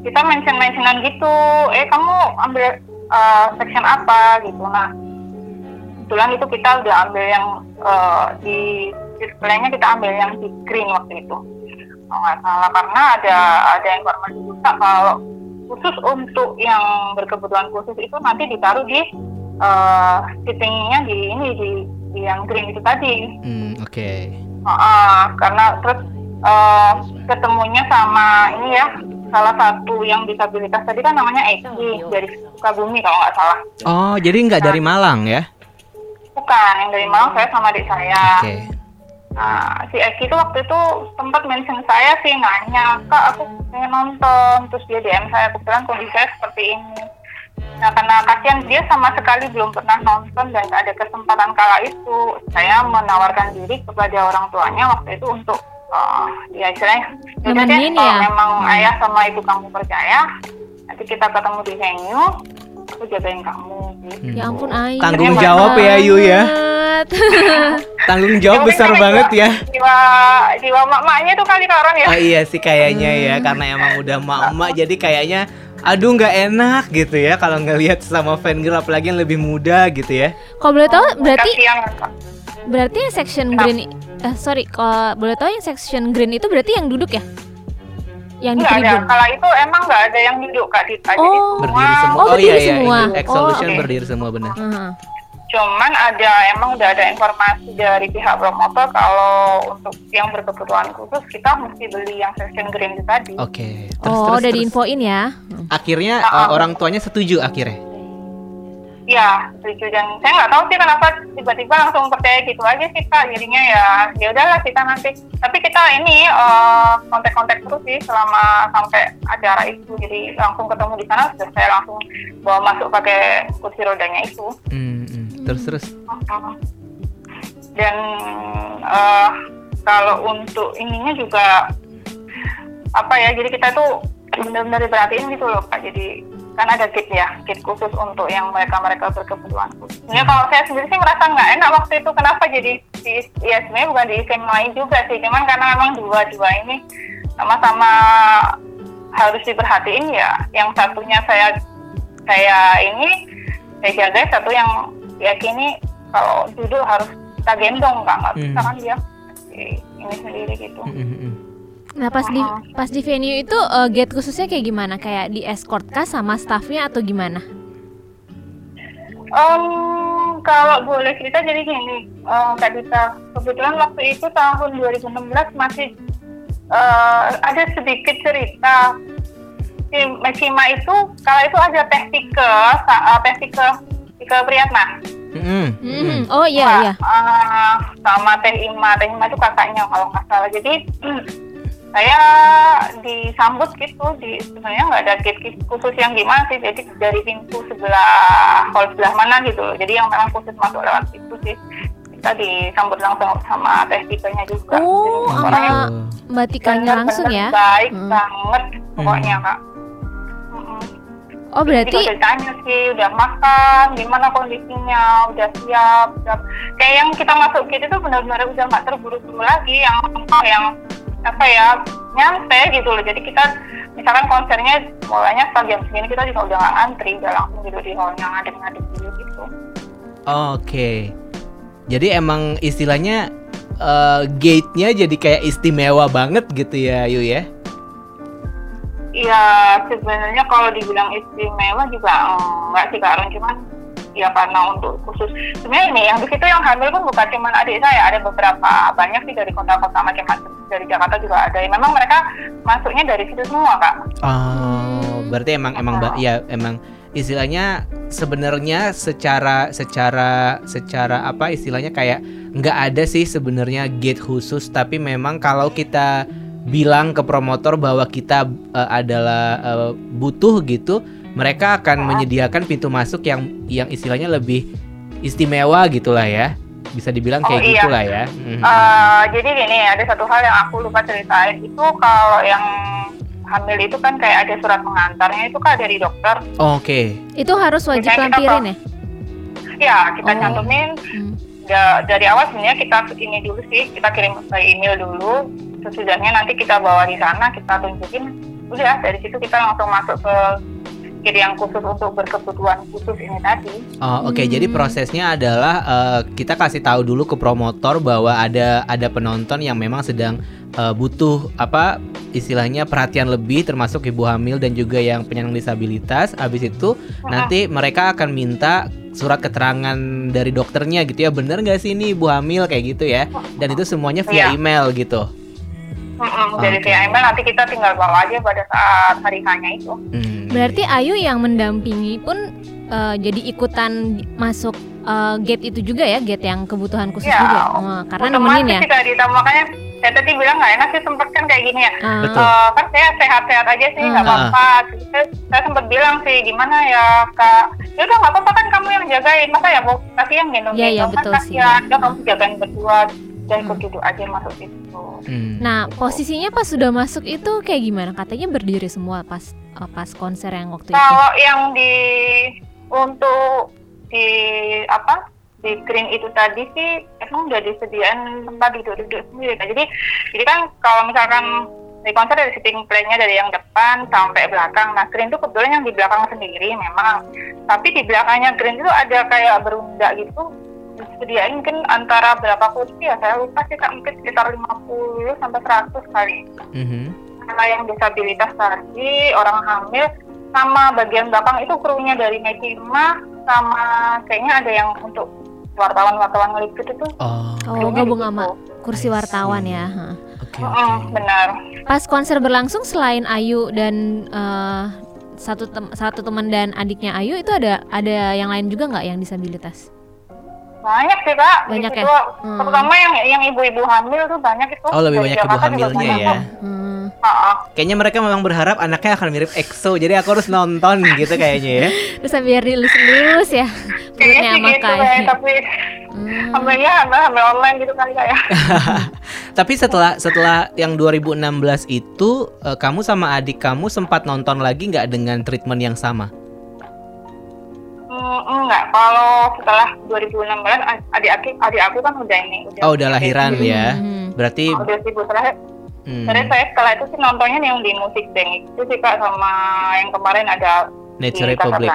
[0.00, 1.34] kita mention-mentionan gitu
[1.76, 2.16] eh kamu
[2.48, 2.66] ambil
[3.12, 4.44] uh, section apa?
[4.44, 4.62] Gitu.
[4.62, 4.88] Nah
[6.04, 7.46] kebetulan itu kita udah ambil yang
[7.86, 11.36] uh, di displaynya kita ambil yang di green waktu itu.
[12.10, 13.36] Kalau nggak salah karena ada
[13.78, 15.14] ada informasi juga kalau
[15.70, 18.98] khusus untuk yang berkebutuhan khusus itu nanti ditaruh di
[19.60, 20.18] uh,
[20.48, 21.70] di ini di,
[22.16, 24.34] di yang green itu tadi Mm, Oke.
[24.60, 26.04] Ah, karena terus
[26.44, 26.92] eh,
[27.24, 28.86] ketemunya sama ini ya
[29.30, 33.58] salah satu yang disabilitas tadi kan namanya Eki dari Sukabumi kalau nggak salah.
[33.86, 35.46] Oh, jadi nggak dari Malang ya?
[36.34, 38.24] Bukan yang dari Malang saya sama adik saya.
[38.42, 38.56] Oke.
[39.30, 40.80] Nah, si Eki itu waktu itu
[41.14, 46.10] sempat mention saya sih nanya, kak aku pengen nonton, terus dia DM saya kebetulan kondisi
[46.10, 47.00] saya seperti ini.
[47.80, 52.16] Nah karena kasihan dia sama sekali belum pernah nonton dan ada kesempatan kala itu,
[52.52, 55.56] saya menawarkan diri kepada orang tuanya waktu itu untuk
[55.88, 57.08] uh, ya istilahnya,
[57.40, 58.72] "Yaudah deh, kalau ya?" memang Hmm.
[58.76, 60.28] ayah sama ibu kamu percaya,
[60.84, 62.26] nanti kita ketemu di venue,
[62.86, 63.80] aku jagain kamu.
[64.12, 64.36] Gitu.
[64.36, 65.00] Ya ampun Ayu.
[65.00, 66.42] Tanggung Ternyata jawab ya Ayu ya.
[68.08, 69.48] Tanggung Ya, jawab besar banget jiwa- ya.
[69.72, 69.96] Jiwa
[70.60, 72.06] jiwa mak-maknya tuh kali Kak Ron ya.
[72.06, 75.40] Oh iya sih kayaknya ya karena emang udah emak-emak jadi kayaknya
[75.80, 80.10] aduh nggak enak gitu ya kalau ngelihat sama fan girl apalagi yang lebih muda gitu
[80.10, 80.36] ya.
[80.56, 82.10] Kalau boleh tahu berarti Kasihan, Kak.
[82.68, 83.78] berarti yang section green
[84.20, 87.22] eh sorry kalau boleh tahu yang section green itu berarti yang duduk ya?
[88.40, 89.00] Yang di tribun.
[89.04, 91.12] Kala itu emang nggak ada yang duduk Kak Dita.
[91.12, 91.60] Jadi Oh.
[91.60, 92.16] Berdiri semua.
[92.16, 92.98] Oh, berdiri iya semua.
[93.04, 94.52] ini Exolution Oh, berdiri semua benar.
[94.56, 94.90] Heeh.
[95.50, 99.34] Cuman ada emang udah ada informasi dari pihak promotor kalau
[99.66, 103.34] untuk yang berkebutuhan khusus kita mesti beli yang section green itu tadi.
[103.34, 103.90] Oke.
[103.90, 104.54] Terus Oh, terus, udah terus.
[104.56, 105.34] diinfoin ya.
[105.68, 106.46] Akhirnya Ah, ah.
[106.46, 107.90] uh, orang tuanya setuju akhirnya.
[109.10, 113.26] Iya, setuju dan saya nggak tahu sih kenapa tiba-tiba langsung percaya gitu aja sih Kak.
[113.34, 113.84] Jadinya ya
[114.22, 115.10] ya udahlah kita nanti.
[115.34, 119.98] Tapi kita ini eh, kontak-kontak terus sih selama sampai acara itu.
[119.98, 121.98] Jadi langsung ketemu di sana sudah saya langsung
[122.46, 124.46] bawa masuk pakai kursi rodanya itu.
[124.70, 125.26] Hmm, hmm.
[125.50, 125.86] Terus terus.
[127.74, 127.96] Dan
[128.86, 129.30] eh,
[129.82, 131.66] kalau untuk ininya juga
[132.94, 133.34] apa ya?
[133.34, 133.98] Jadi kita tuh
[134.30, 135.82] benar-benar diperhatiin gitu loh kak.
[135.82, 136.22] Jadi
[136.54, 139.98] kan ada kit ya, kit khusus untuk yang mereka-mereka berkebutuhan khusus.
[140.06, 142.10] Sebenarnya kalau saya sendiri sih merasa nggak enak waktu itu.
[142.14, 145.18] Kenapa jadi di, ya sebenarnya bukan di event lain juga sih.
[145.18, 146.76] Cuman karena memang dua-dua ini
[147.34, 147.90] sama-sama
[149.18, 150.30] harus diperhatiin ya.
[150.54, 151.58] Yang satunya saya
[152.22, 153.10] saya ini
[153.80, 155.76] saya jaga, satu yang yakini
[156.10, 157.06] kalau duduk harus
[157.36, 158.66] kita gendong kak nggak bisa Hmm.
[158.66, 158.96] kan dia
[159.46, 161.32] Di- ini sendiri gitu Hmm, hmm, hmm.
[161.90, 162.38] Nah pas di
[162.72, 164.94] pas di venue itu eh, gate khususnya kayak gimana?
[164.94, 167.42] Kayak di escort kah sama staffnya atau gimana?
[169.30, 169.64] Em,
[170.40, 173.02] kalau boleh cerita jadi gini eh, kak Dita
[173.34, 175.06] kebetulan waktu itu tahun 2016
[175.54, 175.94] masih
[176.70, 178.94] eh, ada sedikit cerita
[179.90, 182.50] si Mekima itu kalau itu ada teh tike
[182.86, 183.02] sa-
[184.30, 184.84] tike Priyatna
[185.30, 186.02] Hmm, hmm, Hmm.
[186.02, 186.20] hmm.
[186.26, 186.92] Oh iya Wah, iya.
[186.92, 190.50] eh, sama Teh Ima, Teh Ima itu kakaknya kalau nggak salah.
[190.50, 190.82] Jadi
[191.94, 192.18] saya
[192.98, 196.58] disambut gitu, di sebenarnya nggak ada gate khusus yang gimana sih.
[196.58, 199.78] Jadi dari pintu sebelah hall sebelah mana gitu loh.
[199.78, 201.54] Jadi yang memang khusus masuk lewat itu sih.
[202.10, 204.82] Kita disambut langsung sama Teh Tikanya juga.
[204.82, 205.94] Oh, sama
[206.26, 207.54] Mbak Tikanya langsung ya?
[207.54, 208.10] Baik Hmm.
[208.10, 208.62] banget
[208.98, 209.58] pokoknya kak.
[211.50, 216.38] Oh Jadi berarti udah tanya sih, udah makan, gimana kondisinya, udah siap, udah
[216.78, 219.98] kayak yang kita masuk gitu tuh benar-benar udah nggak terburu-buru lagi, yang
[220.46, 220.64] yang
[221.26, 221.66] apa ya
[222.14, 223.02] nyantai gitu loh.
[223.02, 223.42] Jadi kita
[223.98, 227.92] misalkan konsernya mulainya setelah jam segini kita juga udah nggak antri, udah langsung gitu di
[227.98, 229.42] hall yang ngadep-ngadep dulu gitu.
[230.30, 230.90] Oke.
[231.90, 233.34] Jadi emang istilahnya
[233.82, 237.42] uh, gate-nya jadi kayak istimewa banget gitu ya, Yu ya?
[239.10, 239.42] Iya,
[239.90, 242.38] sebenarnya kalau dibilang istimewa juga
[242.70, 243.54] enggak sih Kak Aaron, cuman
[244.14, 245.30] ya karena untuk khusus
[245.62, 249.22] sebenarnya ini yang di situ yang hamil pun bukan cuma adik saya ada beberapa banyak
[249.22, 251.58] sih dari kota-kota macam-macam dari Jakarta juga ada.
[251.62, 252.18] Memang mereka
[252.62, 253.94] masuknya dari situ semua kak.
[254.22, 254.80] Oh
[255.30, 256.18] berarti emang emang oh.
[256.18, 256.82] ya emang
[257.14, 264.66] istilahnya sebenarnya secara secara secara apa istilahnya kayak nggak ada sih sebenarnya gate khusus.
[264.68, 266.26] Tapi memang kalau kita
[266.68, 268.44] bilang ke promotor bahwa kita
[268.76, 271.00] uh, adalah uh, butuh gitu
[271.32, 274.66] mereka akan menyediakan pintu masuk yang yang istilahnya lebih
[275.22, 276.58] istimewa gitulah ya
[276.90, 277.74] bisa dibilang kayak oh, iya.
[277.78, 278.24] gitulah ya.
[278.26, 278.60] Mm-hmm.
[278.66, 282.64] Uh, jadi gini ada satu hal yang aku lupa ceritain itu kalau yang
[283.46, 286.36] hamil itu kan kayak ada surat pengantarnya itu kan dari dokter.
[286.58, 287.14] Oh, Oke.
[287.14, 287.38] Okay.
[287.38, 288.76] Itu harus wajib lampirin ya?
[289.78, 290.38] Ya kita oh.
[290.38, 290.88] cantumin.
[290.98, 291.32] Hmm.
[291.70, 295.46] Da, dari awal sebenarnya kita ini dulu sih kita kirim email dulu.
[295.80, 298.24] Sesudahnya nanti kita bawa di sana kita tunjukin.
[298.70, 300.36] Udah dari situ kita langsung masuk ke
[301.20, 303.74] kiri yang khusus untuk berkebutuhan khusus ini tadi.
[304.00, 304.36] Oh, oke.
[304.36, 304.44] Okay.
[304.48, 304.52] Hmm.
[304.56, 309.76] Jadi prosesnya adalah uh, kita kasih tahu dulu ke promotor bahwa ada ada penonton yang
[309.76, 310.40] memang sedang
[310.80, 312.00] uh, butuh apa
[312.32, 316.32] istilahnya perhatian lebih termasuk ibu hamil dan juga yang penyandang disabilitas.
[316.40, 317.28] Habis itu uh-huh.
[317.28, 319.98] nanti mereka akan minta surat keterangan
[320.32, 321.30] dari dokternya gitu ya.
[321.34, 323.28] Bener nggak sih ini ibu hamil kayak gitu ya?
[323.60, 324.56] Dan itu semuanya via yeah.
[324.56, 325.39] email gitu.
[326.20, 326.84] Mm-mm, okay.
[326.84, 329.96] via email nanti kita tinggal bawa aja pada saat hari hanya itu.
[329.96, 330.52] Hmm.
[330.52, 332.52] Berarti Ayu yang mendampingi pun
[332.92, 334.76] uh, jadi ikutan masuk
[335.08, 337.60] uh, gate itu juga ya, gate yang kebutuhan khusus ya, juga.
[337.72, 338.80] Oh, karena nemenin ya.
[338.84, 339.64] Sih, tadi makanya
[340.00, 341.92] saya tadi bilang nggak enak sih sempet kan kayak gini ya.
[342.04, 342.24] Uh.
[342.36, 344.28] Uh, kan saya sehat-sehat aja sih nggak uh.
[344.28, 344.68] apa-apa.
[345.12, 347.64] Saya, saya sempat bilang sih gimana ya kak.
[347.96, 349.48] Ya udah nggak apa-apa kan kamu yang jagain.
[349.52, 351.56] Masa ya bu kasih yang gendong Iya iya betul sih.
[351.56, 352.98] Ya, udah kamu jagain berdua
[353.50, 355.02] dan ikut duduk aja masuk itu.
[355.26, 355.58] Hmm.
[355.58, 358.10] Nah, posisinya pas sudah masuk itu kayak gimana?
[358.14, 361.10] Katanya berdiri semua pas uh, pas konser yang waktu Kalau itu.
[361.10, 361.92] Kalau yang di
[362.88, 363.74] untuk
[364.08, 364.26] di
[364.86, 365.28] apa?
[365.60, 369.60] di green itu tadi sih emang udah disediakan tempat duduk-duduk sendiri.
[369.60, 369.84] Nah, jadi
[370.32, 371.44] jadi kan kalau misalkan
[372.00, 374.96] di konser dari sitting plan-nya dari yang depan sampai belakang.
[374.96, 377.28] Nah, green itu kebetulan yang di belakang sendiri memang.
[377.68, 380.42] Tapi di belakangnya green itu ada kayak berunda gitu
[381.02, 383.16] disediain mungkin antara berapa kursi ya?
[383.18, 383.92] Saya lupa sih kak.
[383.92, 386.38] Mungkin sekitar 50 sampai 100 kali.
[386.70, 387.06] Mm-hmm.
[387.40, 390.06] karena yang disabilitas tadi orang hamil
[390.54, 393.82] sama bagian belakang itu krunya dari Medima sama
[394.30, 395.26] kayaknya ada yang untuk
[395.74, 397.06] wartawan-wartawan ngeliput itu.
[397.18, 398.54] Oh, oh gabung sama
[398.86, 401.12] kursi wartawan ya okay, okay.
[401.14, 401.46] benar.
[401.86, 404.90] Pas konser berlangsung selain Ayu dan uh,
[405.40, 409.18] satu tem satu teman dan adiknya Ayu itu ada ada yang lain juga nggak yang
[409.18, 409.88] disabilitas
[410.80, 411.58] banyak sih kak.
[411.68, 412.04] Banyak ya.
[412.40, 412.58] Hmm.
[412.60, 414.86] Terutama yang yang ibu-ibu hamil tuh banyak itu.
[414.88, 416.36] Oh lebih banyak ibu hamilnya ya.
[416.60, 416.90] Hmm.
[417.76, 421.88] Kayaknya mereka memang berharap anaknya akan mirip EXO, jadi aku harus nonton gitu kayaknya ya.
[422.24, 423.68] Terus biar dilus-lus ya.
[424.16, 425.52] Kayaknya sih gitu ya, tapi
[426.16, 426.52] hmm.
[426.56, 428.38] hamilnya hamil, hamil online gitu kali ya.
[429.58, 435.12] tapi setelah setelah yang 2016 itu, uh, kamu sama adik kamu sempat nonton lagi nggak
[435.12, 436.32] dengan treatment yang sama?
[438.30, 443.08] Mm, enggak, kalau setelah 2016 adik aku adik aku kan udah ini udah Oh, udah
[443.18, 443.98] lahiran ya.
[443.98, 444.30] Hmm.
[444.38, 445.58] Berarti oh, udah sibuk terakhir.
[446.06, 446.24] Hmm.
[446.30, 449.52] Jadi saya setelah itu sih nontonnya yang di musik bank itu sih Kak sama
[449.98, 450.72] yang kemarin ada
[451.18, 451.90] Nature Republic.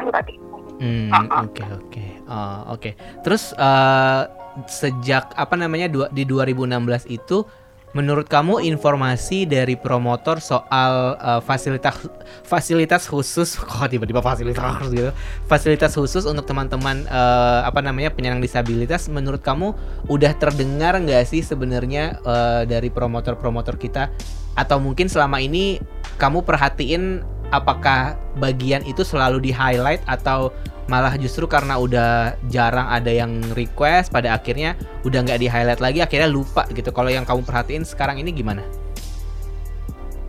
[0.76, 2.06] Hmm, oke oke.
[2.28, 2.92] Oh, oke.
[3.24, 4.28] Terus uh,
[4.68, 7.48] sejak apa namanya dua, di 2016 itu
[7.96, 11.96] menurut kamu informasi dari promotor soal uh, fasilitas
[12.44, 15.16] fasilitas khusus kok tiba-tiba fasilitas gitu
[15.48, 19.72] fasilitas khusus untuk teman-teman uh, apa namanya penyandang disabilitas menurut kamu
[20.12, 24.12] udah terdengar nggak sih sebenarnya uh, dari promotor-promotor kita?
[24.56, 25.80] Atau mungkin selama ini
[26.20, 30.52] kamu perhatiin apakah bagian itu selalu di highlight atau
[30.86, 36.00] malah justru karena udah jarang ada yang request pada akhirnya udah nggak di highlight lagi
[36.06, 38.62] akhirnya lupa gitu kalau yang kamu perhatiin sekarang ini gimana?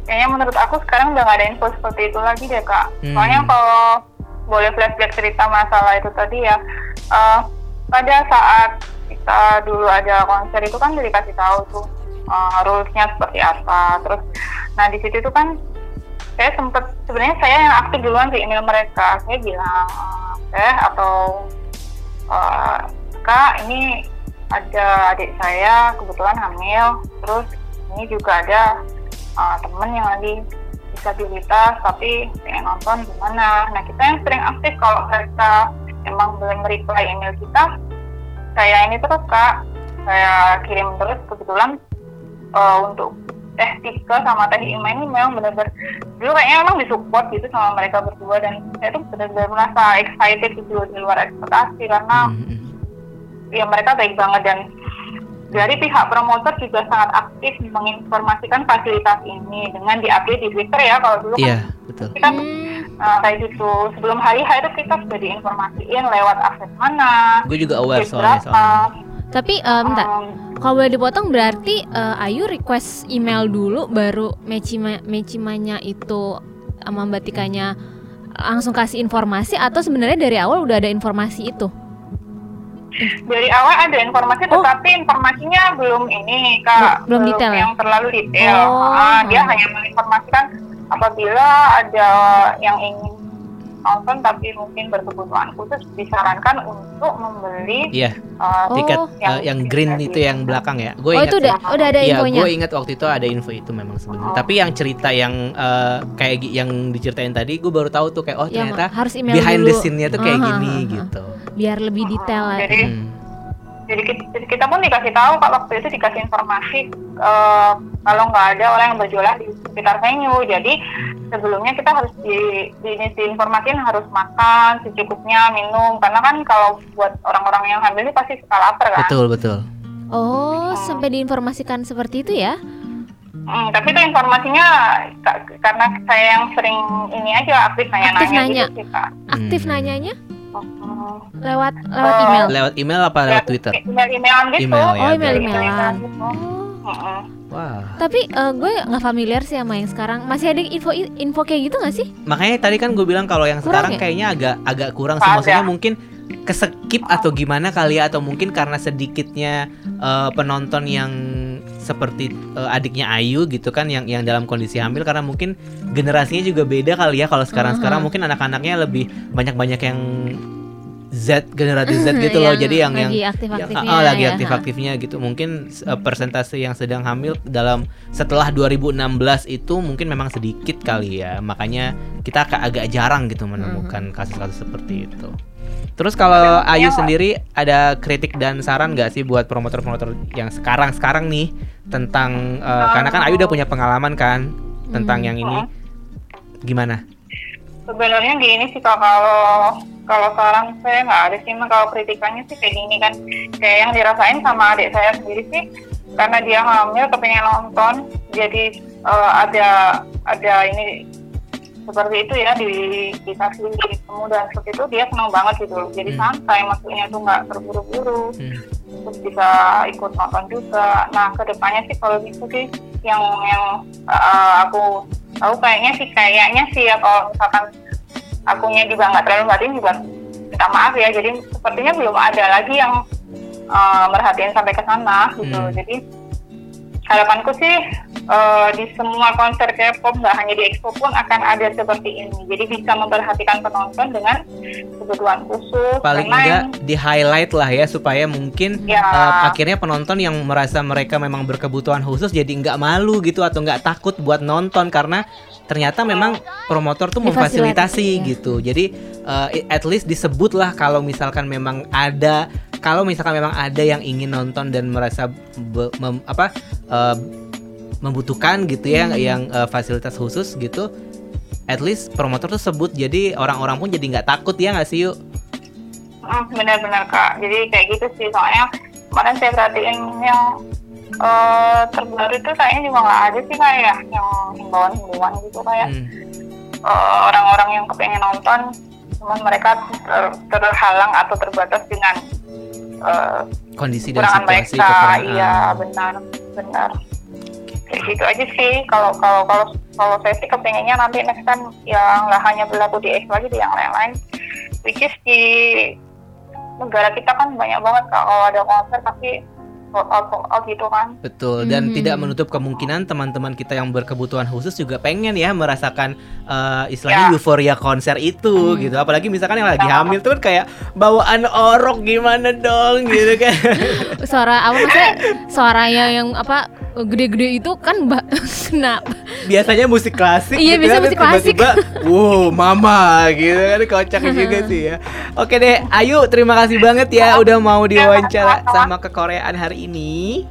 [0.09, 2.87] Kayaknya menurut aku sekarang udah nggak ada info seperti itu lagi deh kak.
[3.05, 3.13] Hmm.
[3.13, 3.85] Soalnya kalau
[4.47, 6.57] boleh flashback cerita masalah itu tadi ya,
[7.11, 7.41] uh,
[7.91, 8.71] pada saat
[9.11, 11.87] kita dulu ada konser itu kan dikasih tahu tuh
[12.31, 13.99] uh, rulesnya seperti apa.
[14.07, 14.23] Terus,
[14.79, 15.59] nah di situ tuh kan
[16.39, 19.19] saya sempet sebenarnya saya yang aktif duluan di email mereka.
[19.27, 19.91] Saya bilang
[20.57, 21.45] teh atau
[22.33, 22.81] uh,
[23.21, 24.09] kak ini
[24.49, 27.47] ada adik saya kebetulan hamil terus
[27.93, 28.63] ini juga ada
[29.37, 30.41] uh, temen yang lagi
[30.97, 33.69] disabilitas tapi pengen nonton gimana.
[33.69, 35.53] Nah kita yang sering aktif kalau mereka
[36.09, 37.77] emang belum reply email kita
[38.57, 39.61] saya ini terus kak.
[40.07, 41.83] Saya kirim terus kebetulan
[42.55, 43.11] uh, untuk
[43.57, 45.69] teh Tika sama teh Ima ini memang benar-benar
[46.17, 50.73] dulu kayaknya memang disupport gitu sama mereka berdua dan saya tuh benar-benar merasa excited gitu
[50.87, 52.61] di luar ekspektasi karena Hmm,
[53.49, 54.59] ya mereka baik banget dan
[55.47, 61.23] dari pihak promotor juga sangat aktif menginformasikan fasilitas ini dengan diupdate di Twitter ya kalau
[61.23, 62.09] dulu Iya, kan betul.
[62.13, 62.83] kita Hmm.
[62.99, 67.79] uh, kayak gitu sebelum hari H itu kita sudah diinformasiin lewat akses mana Gue juga
[67.79, 69.06] aware soalnya soalnya.
[69.37, 70.25] Tapi eh, bentar, Um,
[70.57, 76.41] kalau boleh dipotong berarti eh, Ayu request email dulu baru Mechima Mechimanya itu
[76.81, 77.77] sama Mbak Tikanya
[78.33, 81.69] langsung kasih informasi atau sebenarnya dari awal udah ada informasi itu?
[83.29, 84.65] dari awal ada informasi Oh.
[84.65, 87.61] tetapi informasinya belum ini kak Belum detail ya?
[87.69, 88.89] yang terlalu detail Oh.
[88.89, 90.45] Ah, dia hanya menginformasikan
[90.89, 92.09] apabila ada
[92.57, 93.13] yang ingin
[93.87, 98.75] nonton tapi mungkin berkebutuhan khusus disarankan untuk membeli Iya, uh, Oh.
[98.75, 100.93] tiket yang eh, yang green itu yang belakang ya.
[100.97, 102.39] Gue Oh ingat itu udah udah ada Iya, infonya.
[102.39, 104.29] gue ingat waktu itu ada info itu memang sebenarnya.
[104.29, 104.35] Oh.
[104.35, 108.47] Tapi yang cerita yang eh, kayak yang diceritain tadi, gue baru tahu tuh kayak oh
[108.47, 109.69] Yang ternyata harus email behind dulu.
[109.69, 110.91] the scene-nya tuh kayak Aha, gini aha.
[110.93, 111.23] gitu.
[111.55, 112.59] Biar lebih detail lah.
[112.61, 113.07] jadi Hmm.
[113.87, 114.03] Jadi
[114.45, 116.81] kita, pun dikasih tahu kak waktu itu dikasih informasi
[117.17, 117.73] eh,
[118.03, 120.73] kalau nggak ada orang yang berjualan di sekitar venue jadi
[121.27, 122.39] sebelumnya kita harus di,
[122.77, 128.39] di, diinformasin harus makan secukupnya minum karena kan kalau buat orang-orang yang hamil ini pasti
[128.39, 129.59] suka lapar kan Betul betul.
[130.07, 132.55] Oh, sampai diinformasikan seperti itu ya?
[133.37, 134.67] Hmm, tapi itu informasinya
[135.21, 136.79] ka- karena saya yang sering
[137.13, 138.65] ini aja aktif nanya-nanya Aktif nanya.
[138.65, 139.71] gitu sih kak Aktif Hmm.
[139.71, 140.15] nanyanya
[141.37, 142.25] Lewat lewat Oh.
[142.25, 142.47] email.
[142.49, 143.73] Lewat email apa lewat Twitter?
[143.79, 145.35] email-emailan gitu Email ya, Oh, email-emailan.
[145.39, 146.27] Email-emailan gitu.
[146.87, 147.21] Oh.
[147.47, 147.79] Wah.
[147.97, 150.27] Tapi eh, gue nggak familiar sih sama yang sekarang.
[150.27, 152.07] Masih ada info info kayak gitu nggak sih?
[152.25, 153.99] Makanya tadi kan gue bilang kalau yang Kurang sekarang ya?
[153.99, 155.31] kayaknya agak agak kurang sih.
[155.31, 155.93] Maksudnya mungkin
[156.43, 161.11] keskip atau gimana kali ya atau mungkin karena sedikitnya eh, penonton yang
[161.87, 165.55] seperti eh, adiknya Ayu gitu kan yang yang dalam kondisi hamil karena mungkin
[165.95, 168.05] generasinya juga beda kali ya kalau sekarang sekarang Aha.
[168.05, 169.99] mungkin anak-anaknya lebih banyak-banyak yang
[171.07, 172.51] Z generasi Z gitu loh.
[172.53, 175.17] jadi yang yang lagi yang aktif-aktifnya ah, ah, lagi ya, aktif-aktifnya gitu.
[175.17, 178.99] Mungkin eh, persentase yang sedang hamil dalam setelah 2016
[179.47, 181.39] itu mungkin memang sedikit kali ya.
[181.39, 185.31] Makanya kita agak agak jarang gitu menemukan kasus-kasus seperti itu.
[185.97, 191.55] Terus kalau Ayu sendiri ada kritik dan saran nggak sih buat promotor-promotor yang sekarang-sekarang nih
[191.89, 194.51] tentang eh, karena kan Ayu udah punya pengalaman kan
[194.91, 195.29] tentang Hmm.
[195.33, 195.59] yang ini.
[196.63, 197.07] Gimana?
[197.87, 202.97] Sebenarnya gini sih kalau kalau sekarang saya nggak ada sih kalau kritikannya sih kayak gini
[203.03, 203.13] kan
[203.59, 205.65] kayak yang dirasain sama adik saya sendiri sih
[206.17, 207.95] karena dia hamil kepengen nonton
[208.33, 209.69] jadi eh, ada
[210.25, 211.05] ada ini
[211.87, 212.73] seperti itu ya di
[213.23, 216.19] dikasih ketemu dan seperti itu dia senang banget gitu jadi Hmm.
[216.19, 218.59] santai maksudnya tuh nggak terburu-buru Hmm.
[219.07, 219.49] terus bisa
[219.91, 221.07] ikut nonton juga.
[221.15, 222.67] Nah ke depannya sih kalau gitu sih
[223.07, 223.65] yang yang
[224.11, 225.07] uh, aku
[225.39, 227.65] tahu kayaknya sih kayaknya sih ya kalau misalkan
[228.47, 229.93] akunya juga nggak terlalu merhatiin juga
[230.51, 231.09] minta maaf ya.
[231.11, 232.93] Jadi sepertinya belum ada lagi yang
[233.69, 235.59] uh, merhatiin sampai ke sana gitu.
[235.59, 235.75] Hmm.
[235.75, 235.95] Jadi
[237.07, 237.75] harapanku sih
[238.27, 242.39] uh, di semua konser K-pop nggak hanya di Expo pun akan ada seperti ini.
[242.51, 244.43] Jadi bisa memperhatikan penonton dengan
[244.99, 246.03] kebutuhan khusus.
[246.03, 248.99] paling karena enggak di highlight lah ya supaya mungkin Ya.
[249.03, 253.87] eh, akhirnya penonton yang merasa mereka memang berkebutuhan khusus jadi nggak malu gitu atau nggak
[253.87, 255.23] takut buat nonton karena
[255.67, 256.39] ternyata memang
[256.71, 258.27] promotor tuh memfasilitasi Difasilitasi, ya.
[258.35, 258.85] gitu jadi
[259.27, 262.47] eh, at least disebut lah kalau misalkan memang ada
[262.87, 265.27] kalau misalkan memang ada yang ingin nonton dan merasa
[265.59, 266.55] be- mem- apa
[266.87, 267.17] eh,
[267.99, 269.19] membutuhkan gitu ya Hmm.
[269.19, 270.87] yang eh, fasilitas khusus gitu
[271.67, 275.19] at least promotor tuh sebut jadi orang-orang pun jadi nggak takut ya nggak sih yuk
[276.23, 277.39] Hmm, benar-benar kak.
[277.39, 278.27] Jadi kayak gitu sih.
[278.35, 278.67] Soalnya
[279.09, 280.43] kemarin saya perhatiin yang
[281.17, 286.07] eh, terbaru itu kayaknya juga nggak ada sih kayak ya, yang himbauan-himbauan gitu kayak Hmm.
[286.83, 288.61] eh, orang-orang yang kepengen nonton,
[289.17, 289.71] cuman mereka
[290.03, 292.15] ter- terhalang atau terbatas dengan
[293.01, 293.41] eh,
[293.77, 294.89] kondisi dan situasi mereka.
[294.89, 295.21] kekurangan.
[295.29, 296.13] Iya benar,
[296.57, 296.91] benar.
[297.87, 298.75] Kayak gitu aja sih.
[298.91, 303.15] Kalau kalau kalau kalau saya sih kepengennya nanti next time yang nggak hanya berlaku di
[303.15, 304.13] X lagi di yang lain-lain,
[304.83, 305.41] which is di
[306.77, 309.41] negara kita kan banyak banget kalau ada konser pasti
[310.05, 311.17] out, sold out gitu kan.
[311.19, 311.95] Betul dan Mhm.
[311.97, 316.13] tidak menutup kemungkinan teman-teman kita yang berkebutuhan khusus juga pengen ya merasakan
[316.45, 317.35] eh, istilahnya Ya.
[317.35, 318.79] euforia konser itu Hmm.
[318.79, 318.95] gitu.
[318.95, 320.01] Apalagi misalkan yang lagi Ya.
[320.01, 323.55] hamil tuh kan kayak bawaan orok gimana dong gitu kan.
[324.31, 325.13] Suara apa maksudnya?
[325.49, 326.69] Suaranya yang apa
[326.99, 328.25] gede-gede itu kan mbak
[328.65, 329.13] kenapa
[329.45, 331.55] biasanya musik klasik Iya, gitu biasa kan, musik klasik.
[331.55, 331.69] tiba-tiba
[332.05, 333.01] wow mama
[333.33, 334.97] gitu kan kocak juga sih ya.
[335.35, 340.47] Oke deh Ayu terima kasih banget ya udah mau diwawancara sama kekoreaan hari ini.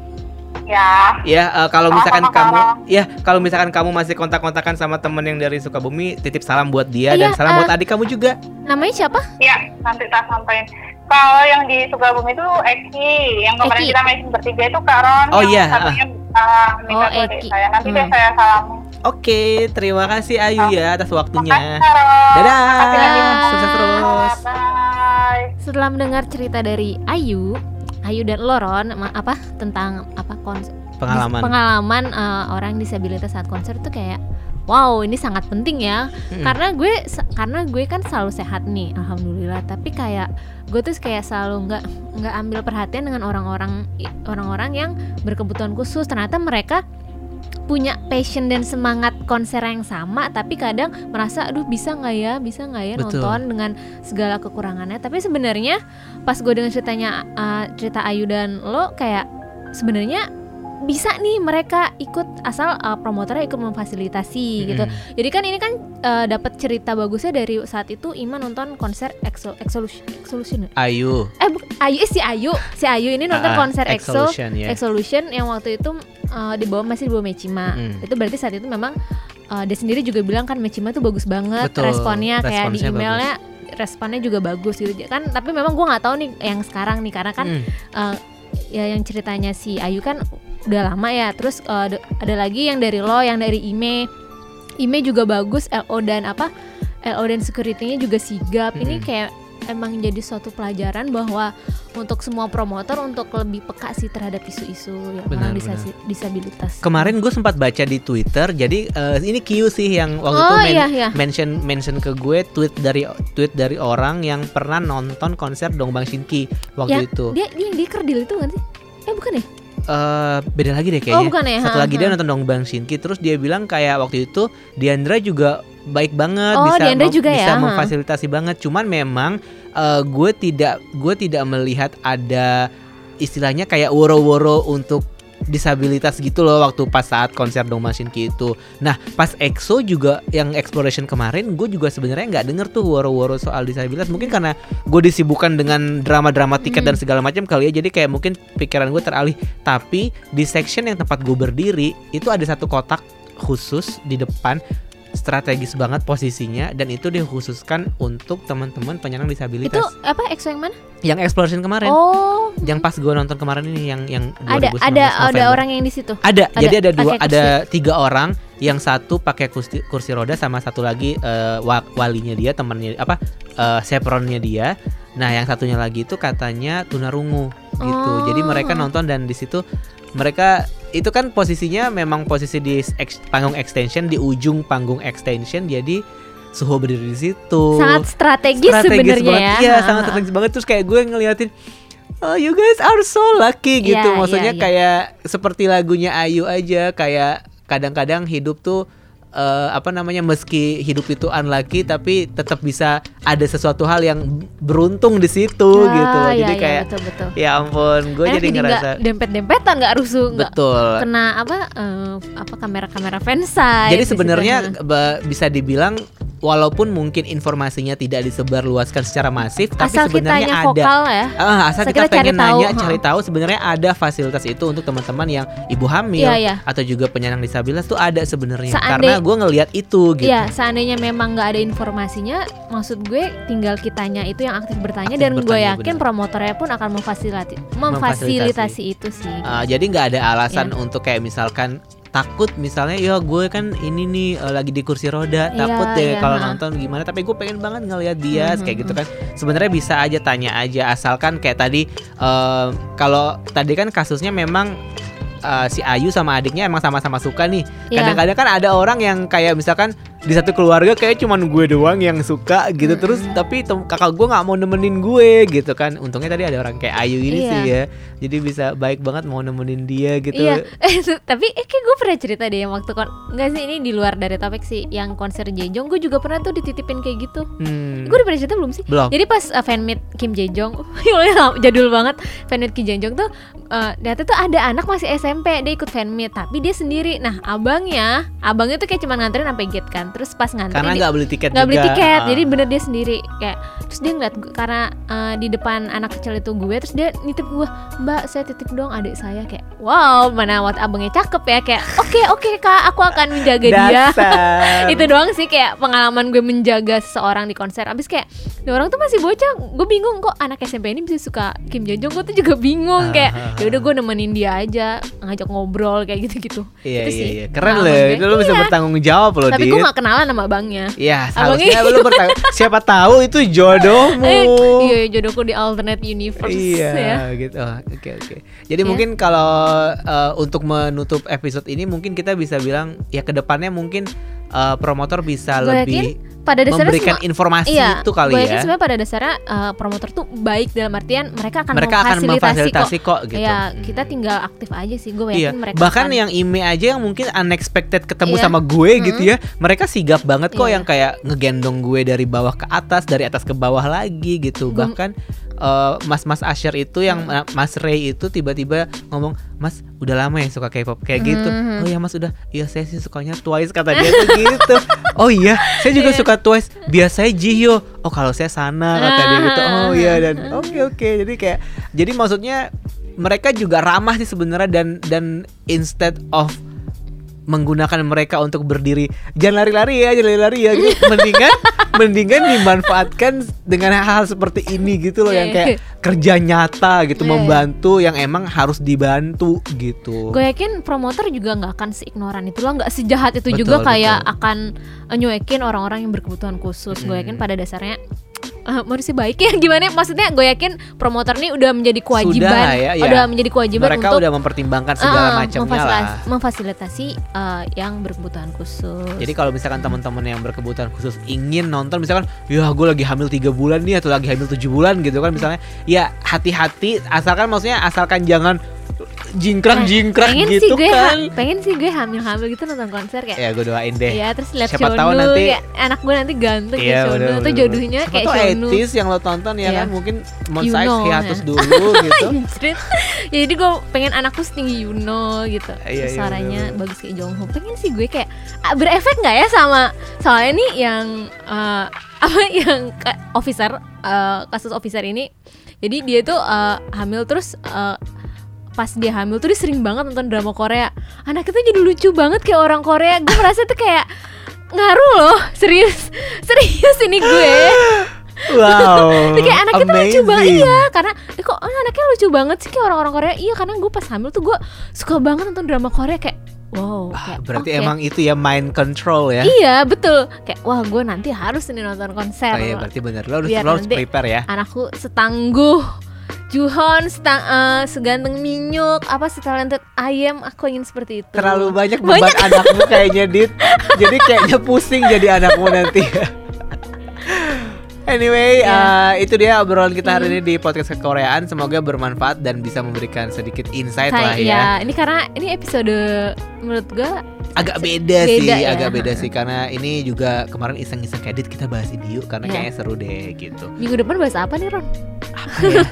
[0.65, 1.21] Ya.
[1.21, 5.37] ya eh, kalau misalkan Sama-sama, kamu ya kalau misalkan kamu masih kontak-kontakan sama temen yang
[5.37, 8.33] dari Sukabumi titip salam buat dia dan Iya, salam eh, buat adik kamu juga.
[8.65, 9.21] namanya siapa?
[9.37, 10.65] Ya, nanti tak sampaikan.
[11.05, 13.89] Kalau yang di Sukabumi itu Eki, yang kemarin Eki.
[13.89, 15.27] kita main bertiga itu Kak Ron.
[15.29, 17.47] Oh, yang iya, Satunya uh, minta Oh, Eki.
[17.47, 17.67] saya.
[17.69, 18.11] Nanti deh Hmm.
[18.11, 18.77] saya salamin.
[19.03, 19.41] oke
[19.71, 21.77] terima kasih Ayu ya atas waktunya Makasih.
[22.33, 22.57] Dadah.
[22.65, 23.19] Makasih lagi.
[23.45, 24.37] Sukses terus.
[24.41, 25.45] Bye.
[25.57, 27.53] setelah mendengar cerita dari Ayu
[28.01, 33.89] Ayu dan Loron apa tentang apa konser pengalaman pengalaman eh, orang disabilitas saat konser tuh
[33.89, 34.17] kayak
[34.65, 36.09] wow ini sangat penting ya.
[36.09, 36.43] Mm-mm.
[36.45, 36.93] karena gue
[37.37, 39.61] karena gue kan selalu sehat nih alhamdulillah.
[39.65, 40.33] Tapi kayak
[40.69, 41.83] gue tuh kayak selalu nggak
[42.21, 43.85] nggak ambil perhatian dengan orang-orang
[44.25, 44.91] orang-orang yang
[45.23, 46.09] berkebutuhan khusus.
[46.09, 46.83] Ternyata mereka
[47.65, 52.33] punya passion dan semangat konser yang sama tapi kadang merasa aduh bisa nggak ya?
[52.37, 53.21] Bisa nggak ya Betul.
[53.21, 53.71] nonton dengan
[54.05, 55.01] segala kekurangannya?
[55.01, 55.81] Tapi sebenarnya
[56.25, 59.25] pas gue dengar ceritanya uh, cerita Ayu dan lo kayak
[59.73, 60.29] sebenarnya
[60.81, 65.13] bisa nih mereka ikut asal uh, promotornya ikut memfasilitasi gitu Mm-mm.
[65.13, 65.71] jadi kan ini kan
[66.01, 70.69] uh, dapat cerita bagusnya dari saat itu Ima nonton konser Exo Exolution Exolution ya?
[70.77, 74.51] Ayu eh bu- Ayu eh, si Ayu si Ayu ini nonton Ah, konser Exo Exolution.
[74.61, 75.95] Exolution yang waktu itu
[76.27, 78.03] uh, di bawah masih di bawah Mechima Mm.
[78.03, 78.93] itu berarti saat itu memang
[79.47, 83.39] uh, dia sendiri juga bilang kan Mechima tuh bagus banget Betul, responnya kayak di emailnya
[83.73, 87.31] responnya juga bagus gitu kan tapi memang gua nggak tahu nih yang sekarang nih karena
[87.31, 87.63] kan Mm.
[87.91, 88.15] uh,
[88.69, 90.21] ya yang ceritanya si Ayu kan
[90.65, 91.29] udah lama ya.
[91.31, 94.05] Terus uh, ada- lagi yang dari lo yang dari Ime.
[94.75, 96.51] Ime juga bagus LO dan apa
[97.01, 98.73] LO dan security-nya juga sigap.
[98.73, 99.05] Ini Mm-mm.
[99.05, 99.29] kayak
[99.65, 101.49] emang jadi suatu pelajaran bahwa
[101.95, 106.77] untuk semua promotor untuk lebih peka sih terhadap isu-isu yang Benar, orang disasi- disabilitas.
[106.79, 110.55] Kemarin gue sempat baca di Twitter, jadi eh, ini Q sih yang waktu oh itu
[110.59, 111.07] men- iya iya.
[111.13, 116.45] mention mention ke gue tweet dari tweet dari orang yang pernah nonton konser Dongbang Shinki
[116.75, 117.25] waktu Ya, itu.
[117.31, 118.61] dia dia yang di kerdil itu kan sih?
[119.05, 119.43] Eh bukan ya
[119.85, 121.27] Eh, beda lagi deh oh kayaknya.
[121.29, 121.99] bukan ya Satu Ha, lagi ha.
[121.99, 126.65] dia nonton Dongbang Shinki, terus dia bilang kayak waktu itu Diandra juga baik banget, Oh,
[126.67, 127.61] bisa Diandra mem- juga bisa ya, ha.
[127.61, 128.55] memfasilitasi banget.
[128.57, 129.37] Cuman memang
[129.71, 132.73] eh, gue tidak gue tidak melihat ada
[133.15, 135.05] istilahnya kayak woro-woro untuk
[135.45, 138.55] disabilitas gitu loh waktu pas saat konser Dong Shinki itu.
[138.79, 143.67] Nah pas EXO juga yang exploration kemarin gue juga sebenarnya nggak denger tuh woro-woro soal
[143.67, 144.55] disabilitas mungkin karena
[144.87, 146.93] gue disibukkan dengan drama-drama tiket Hmm.
[146.93, 151.01] dan segala macam kali ya jadi kayak mungkin pikiran gue teralih tapi di section yang
[151.01, 153.01] tempat gue berdiri itu ada satu kotak
[153.41, 154.61] khusus di depan
[155.15, 160.75] strategis banget posisinya dan itu dikhususkan untuk teman-teman penyandang itu disabilitas apa EXO yang mana
[161.01, 165.05] yang exploration kemarin oh yang pas gue nonton kemarin ini yang yang ada 2019 ada
[165.11, 165.51] ada November.
[165.51, 168.31] orang yang di situ Ada, Ada, jadi ada dua, ada tiga orang,
[168.63, 171.19] yang satu pakai kursi, kursi roda sama satu lagi
[171.61, 173.19] wa- walinya dia, temannya apa,
[173.59, 174.79] eh, sepronnya dia.
[175.19, 178.09] Nah, yang satunya lagi itu katanya tunarungu gitu.
[178.15, 178.23] Oh.
[178.27, 179.63] Jadi mereka nonton dan di situ
[180.15, 180.63] mereka
[180.95, 185.99] itu kan posisinya memang posisi di ex- panggung extension di ujung panggung extension, jadi
[186.55, 187.63] suhu berdiri di situ.
[187.75, 189.43] sangat strategis, sebenarnya banget.
[189.43, 191.49] ya Iya, sangat strategis banget terus kayak gue ngeliatin
[192.23, 193.99] Oh, you guys are so lucky gitu.
[193.99, 194.63] Iya, Maksudnya iya, iya.
[194.63, 198.87] kayak seperti lagunya Ayu aja kayak kadang-kadang hidup tuh
[199.35, 204.19] eh, apa namanya meski hidup itu unlucky tapi tetap bisa ada sesuatu hal yang
[204.57, 206.29] beruntung di situ Ah, gitu loh.
[206.29, 210.51] iya, Jadi iya, kayak betul betul ya ampun, gue jadi ngerasa dempet-dempetan nggak rusuh nggak
[210.97, 215.99] kena apa eh, apa kamera-kamera fansite Jadi sebenarnya ba- bisa dibilang
[216.37, 221.61] walaupun mungkin informasinya tidak disebarluaskan secara masif tapi asal sebenarnya kitanya ada vokal ya Ah,
[221.67, 222.77] asal kita, kita cari pengen tahu, nanya, ha.
[222.77, 226.55] cari tahu sebenarnya ada fasilitas itu untuk teman-teman yang ibu hamil Iya, iya.
[226.61, 228.77] atau juga penyandang disabilitas tuh ada sebenarnya.
[228.77, 230.29] Karena gue ngelihat itu gitu.
[230.29, 232.37] Iya, seandainya memang nggak ada informasinya,
[232.69, 236.03] maksud gue tinggal kitanya itu yang aktif bertanya Aktif dan gue yakin benar.
[236.05, 238.81] promotornya pun akan memfasilitasi Memfasilitasi.
[238.87, 239.33] itu sih.
[239.41, 240.77] Ah, jadi nggak ada alasan Iya.
[240.77, 245.51] untuk kayak misalkan takut misalnya ya gue kan ini nih eh, lagi di kursi roda
[245.51, 246.47] Iya, takut deh iya, kalau ha.
[246.47, 250.19] nonton gimana tapi gue pengen banget ngelihat dia Mhm, kayak gitu kan sebenarnya bisa aja
[250.19, 251.83] tanya aja asalkan kayak tadi
[252.15, 254.79] eh, kalau tadi kan kasusnya memang
[255.37, 258.01] eh, si Ayu sama adiknya emang sama-sama suka nih Iya.
[258.01, 259.91] kadang-kadang kan ada orang yang kayak misalkan
[260.25, 264.41] di satu keluarga kayak cuman gue doang yang suka gitu terus tapi kakak gue nggak
[264.41, 267.49] mau nemenin gue gitu kan untungnya tadi ada orang kayak Ayu ini Iya.
[267.49, 267.81] sih ya
[268.19, 270.95] jadi bisa baik banget mau nemenin dia gitu Iya, eh,
[271.29, 274.17] tapi eh, kayak gue pernah cerita deh yang waktu kon nggak sih ini di luar
[274.17, 277.45] dari topik sih yang konser Jejong gue juga pernah tuh dititipin kayak gitu.
[277.61, 278.03] Hmm.
[278.03, 278.83] Gue udah pernah cerita belum sih?
[278.83, 279.07] Belum.
[279.07, 280.73] Jadi pas uh, fanmeet Kim Jejong,
[281.63, 282.17] jadul banget
[282.47, 283.29] fanmeet Kim Jejong tuh
[283.67, 287.17] uh, ternyata tuh ada anak masih SMP dia ikut fanmeet tapi dia sendiri.
[287.17, 290.11] Nah abangnya, abangnya tuh kayak cuma nganterin sampai gate kan.
[290.11, 292.27] Terus pas nganterin karena nggak beli tiket nggak beli tiket Ah.
[292.27, 293.17] jadi bener dia sendiri.
[293.37, 297.07] Kayak terus dia ngeliat gue karena uh, di depan anak kecil itu gue terus dia
[297.21, 297.67] nitip gue
[297.99, 299.43] mbak saya titip dong adik saya.
[299.45, 301.59] Kayak wow mana wat abangnya cakep ya.
[301.61, 304.05] Kayak oke oke kak aku akan menjaga dia.
[304.93, 307.85] itu doang sih kayak pengalaman gue menjaga seseorang di konser.
[307.85, 308.25] Abis kayak
[308.61, 309.51] "Ini orang tuh masih bocah.
[309.73, 313.09] Gue bingung kok anak SMP ini bisa suka Kim Jong gue tuh juga bingung.
[313.11, 313.54] Kayak Ah.
[313.55, 314.87] Ya udah gue nemenin dia aja
[315.19, 318.51] ngajak ngobrol kayak gitu gitu Iya Itu iya sih iya keren loh itu lo bisa
[318.51, 318.59] Iya.
[318.61, 322.79] bertanggung jawab loh tapi gue gak kenalan sama abangnya Iya, Abangnya- seharusnya lu bertanggung siapa
[322.79, 324.23] tahu itu jodohmu.
[324.23, 324.43] Eh,
[324.83, 327.17] iya jodohku di alternate universe Iya, ya.
[327.33, 327.57] gitu.
[327.57, 328.35] Oh, Oke, oke.
[328.65, 328.85] Jadi Ya.
[328.85, 329.49] mungkin kalau
[329.93, 334.03] eh, untuk menutup episode ini mungkin kita bisa bilang ya ke depannya mungkin
[334.55, 338.37] eh, promotor bisa Gue lebih yakin pada dasarnya memberikan semua- informasi Iya, itu kali gue
[338.37, 338.61] yakin ya.
[338.61, 342.97] sebenarnya pada dasarnya uh, promotor tuh baik dalam artian mereka akan Mereka akan memfasilitasi memfasilitasi
[343.01, 343.41] kok, gitu.
[343.41, 343.81] Iya, Hmm.
[343.81, 345.09] kita tinggal aktif aja sih.
[345.09, 348.43] Gue yakin Iya, mereka bahkan akan- yang ime aja yang mungkin unexpected ketemu Iya.
[348.45, 350.73] sama gue gitu ya, mereka sigap banget kok Iya.
[350.77, 354.69] yang kayak ngegendong gue dari bawah ke atas, dari atas ke bawah lagi gitu.
[354.69, 355.17] Gua- Bahkan
[355.55, 360.47] eh, Mas-mas Asher itu yang eh, Mas Ray itu tiba-tiba ngomong, "Mas, udah lama ya
[360.47, 361.81] suka K-pop kayak gitu." Mhm.
[361.81, 362.31] Oh iya, Mas udah.
[362.49, 364.75] Iya, saya sih sukanya Twice kata dia tuh gitu.
[365.15, 366.19] Oh iya, saya juga Iya.
[366.19, 366.67] suka Twice.
[366.85, 367.79] Biasanya Jihyo.
[368.03, 369.61] Oh, kalau saya sana kata dia gitu.
[369.63, 370.59] Oh iya dan Ah.
[370.59, 371.09] oke oke.
[371.23, 371.59] Jadi kayak
[371.91, 372.57] jadi maksudnya
[373.15, 375.25] mereka juga ramah sih sebenarnya dan dan
[375.65, 376.51] instead of
[377.45, 381.01] menggunakan mereka untuk berdiri jangan lari-lari ya jangan lari-lari ya gitu.
[381.13, 381.53] mendingan
[381.95, 383.33] mendingan dimanfaatkan
[383.63, 387.41] dengan hal-hal seperti ini gitu loh yang kayak kerja nyata gitu Iya, iya.
[387.41, 392.77] membantu yang emang harus dibantu gitu Gue yakin promotor juga nggak akan seignoran itu loh,
[392.77, 394.31] nggak sejahat itu Betul, juga kayak betul.
[394.37, 394.57] akan
[395.15, 397.01] nyuekin orang-orang yang berkebutuhan khusus.
[397.01, 397.41] Gue yakin Hmm.
[397.41, 397.97] pada dasarnya
[398.65, 399.85] eh, manusia baik ya gimana?
[399.85, 399.91] ya?
[399.91, 403.05] Maksudnya gue yakin promotor ini udah menjadi kewajiban, Sudah ya, ya.
[403.05, 408.01] udah menjadi kewajiban mereka untuk udah mempertimbangkan segala eh, macamnya memfasilas- lah memfasilitasi eh, yang
[408.01, 409.07] berkebutuhan khusus.
[409.15, 413.49] Jadi kalau misalkan teman-teman yang berkebutuhan khusus ingin nonton misalkan ya gue lagi hamil tiga
[413.49, 418.25] bulan nih atau lagi hamil tujuh bulan gitu kan misalnya ya hati-hati asalkan maksudnya asalkan
[418.25, 418.57] jangan
[419.35, 421.17] jingkrak-jingkrak pengen gitu sih gue ha- kan.
[421.31, 424.11] pengen sih gue hamil-hamil gitu nonton konser kayak Ya gue doain deh.
[424.13, 427.19] Iya terus lihat Siapa Shonu tahu nanti- kayak anak gue nanti ganteng Iya, kayak Shonu
[427.21, 429.71] bener, tuh jodohnya kayak Siapa tahu Shonu etis yang lo tonton ya Iya.
[429.75, 431.45] kan mungkin You monsaiz know, hiatus ya.
[431.45, 432.25] dulu gitu.
[432.27, 432.77] Anjrit.
[433.25, 437.75] Ya, jadi gue pengen anakku setinggi Yuno gitu Iya, iya, suaranya bagus kayak Jongho pengen
[437.75, 438.29] sih gue kayak
[438.61, 439.83] ah, berefek nggak ya sama
[440.19, 441.85] soalnya nih yang eh,
[442.25, 445.27] apa yang ka- officer eh, kasus officer ini
[445.77, 447.97] jadi dia tuh eh, hamil terus eh,
[448.75, 450.91] pas dia hamil tuh dia sering banget nonton drama Korea.
[451.23, 453.23] Anak itu jadi lucu banget kayak orang Korea.
[453.23, 454.05] Gue merasa tuh kayak
[454.75, 455.39] ngaruh loh.
[455.55, 456.11] Serius.
[456.47, 457.51] Serius ini gue.
[458.59, 459.31] Wow.
[459.31, 460.53] Tapi kayak anaknya tuh lucu banget.
[460.59, 463.33] Iya karena eh, kok ah, anaknya lucu banget sih kayak orang-orang Korea?
[463.39, 464.57] Iya karena gue pas hamil tuh gue
[464.91, 466.19] suka banget nonton drama Korea.
[466.19, 466.37] Kayak
[466.75, 467.79] Wow Ah, kayak, berarti oke.
[467.79, 469.47] emang itu ya mind control ya.
[469.47, 470.27] Iya betul.
[470.43, 472.51] Kayak wah gue nanti harus nih nonton konser.
[472.51, 473.23] Oh, iya berarti bener.
[473.31, 474.41] Lo harus, lo harus prepare ya.
[474.51, 475.81] Anakku setangguh
[476.45, 481.29] Juhon, setang, eh, seganteng Minyuk, apa setalented Ayem, aku ingin seperti itu.
[481.33, 483.51] Terlalu banyak beban anakmu kayaknya Dit.
[483.95, 486.05] Jadi kayaknya pusing jadi anakmu nanti.
[488.05, 489.17] Anyway, Ya.
[489.17, 491.49] eh, itu dia obrolan kita hari ini di podcast kekoreaan.
[491.49, 494.63] Semoga bermanfaat dan bisa memberikan sedikit insight lah Saya, ya.
[494.77, 495.89] ini karena ini episode
[496.61, 497.11] menurut gue
[497.57, 498.77] Agak beda, sih, Beda ya.
[498.77, 502.45] agak beda sih karena ini juga kemarin iseng-iseng kayak Dit kita bahas ini yuk karena
[502.45, 502.53] Ya.
[502.53, 503.65] kayaknya seru deh gitu.
[503.73, 504.85] minggu depan bahas apa nih Ron?
[505.49, 505.83] Apa ya?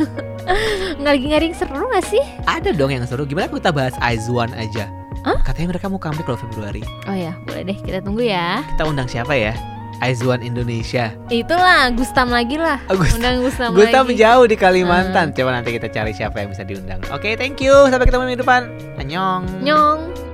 [0.99, 2.23] Nggak lagi ngaring seru gak sih?
[2.49, 3.23] Ada dong yang seru.
[3.23, 4.89] Gimana kalau kita bahas Aizwan aja?
[5.23, 5.39] Hah?
[5.45, 6.83] Katanya mereka mau comeback loh Februari.
[7.07, 8.59] Oh ya, boleh deh kita tunggu ya.
[8.75, 9.55] Kita undang siapa ya?
[10.03, 11.15] Aizwan Indonesia.
[11.31, 12.83] Itulah Gustam lagi lah.
[12.91, 13.23] Oh, Gustam.
[13.23, 14.19] Undang Gustam Gusta lagi.
[14.19, 15.31] jauh di Kalimantan.
[15.31, 16.99] Coba nanti kita cari siapa yang bisa diundang.
[17.13, 17.71] Oke, thank you.
[17.87, 18.67] Sampai ketemu minggu depan.
[18.99, 19.63] Annyeong.
[19.63, 20.32] Nyong.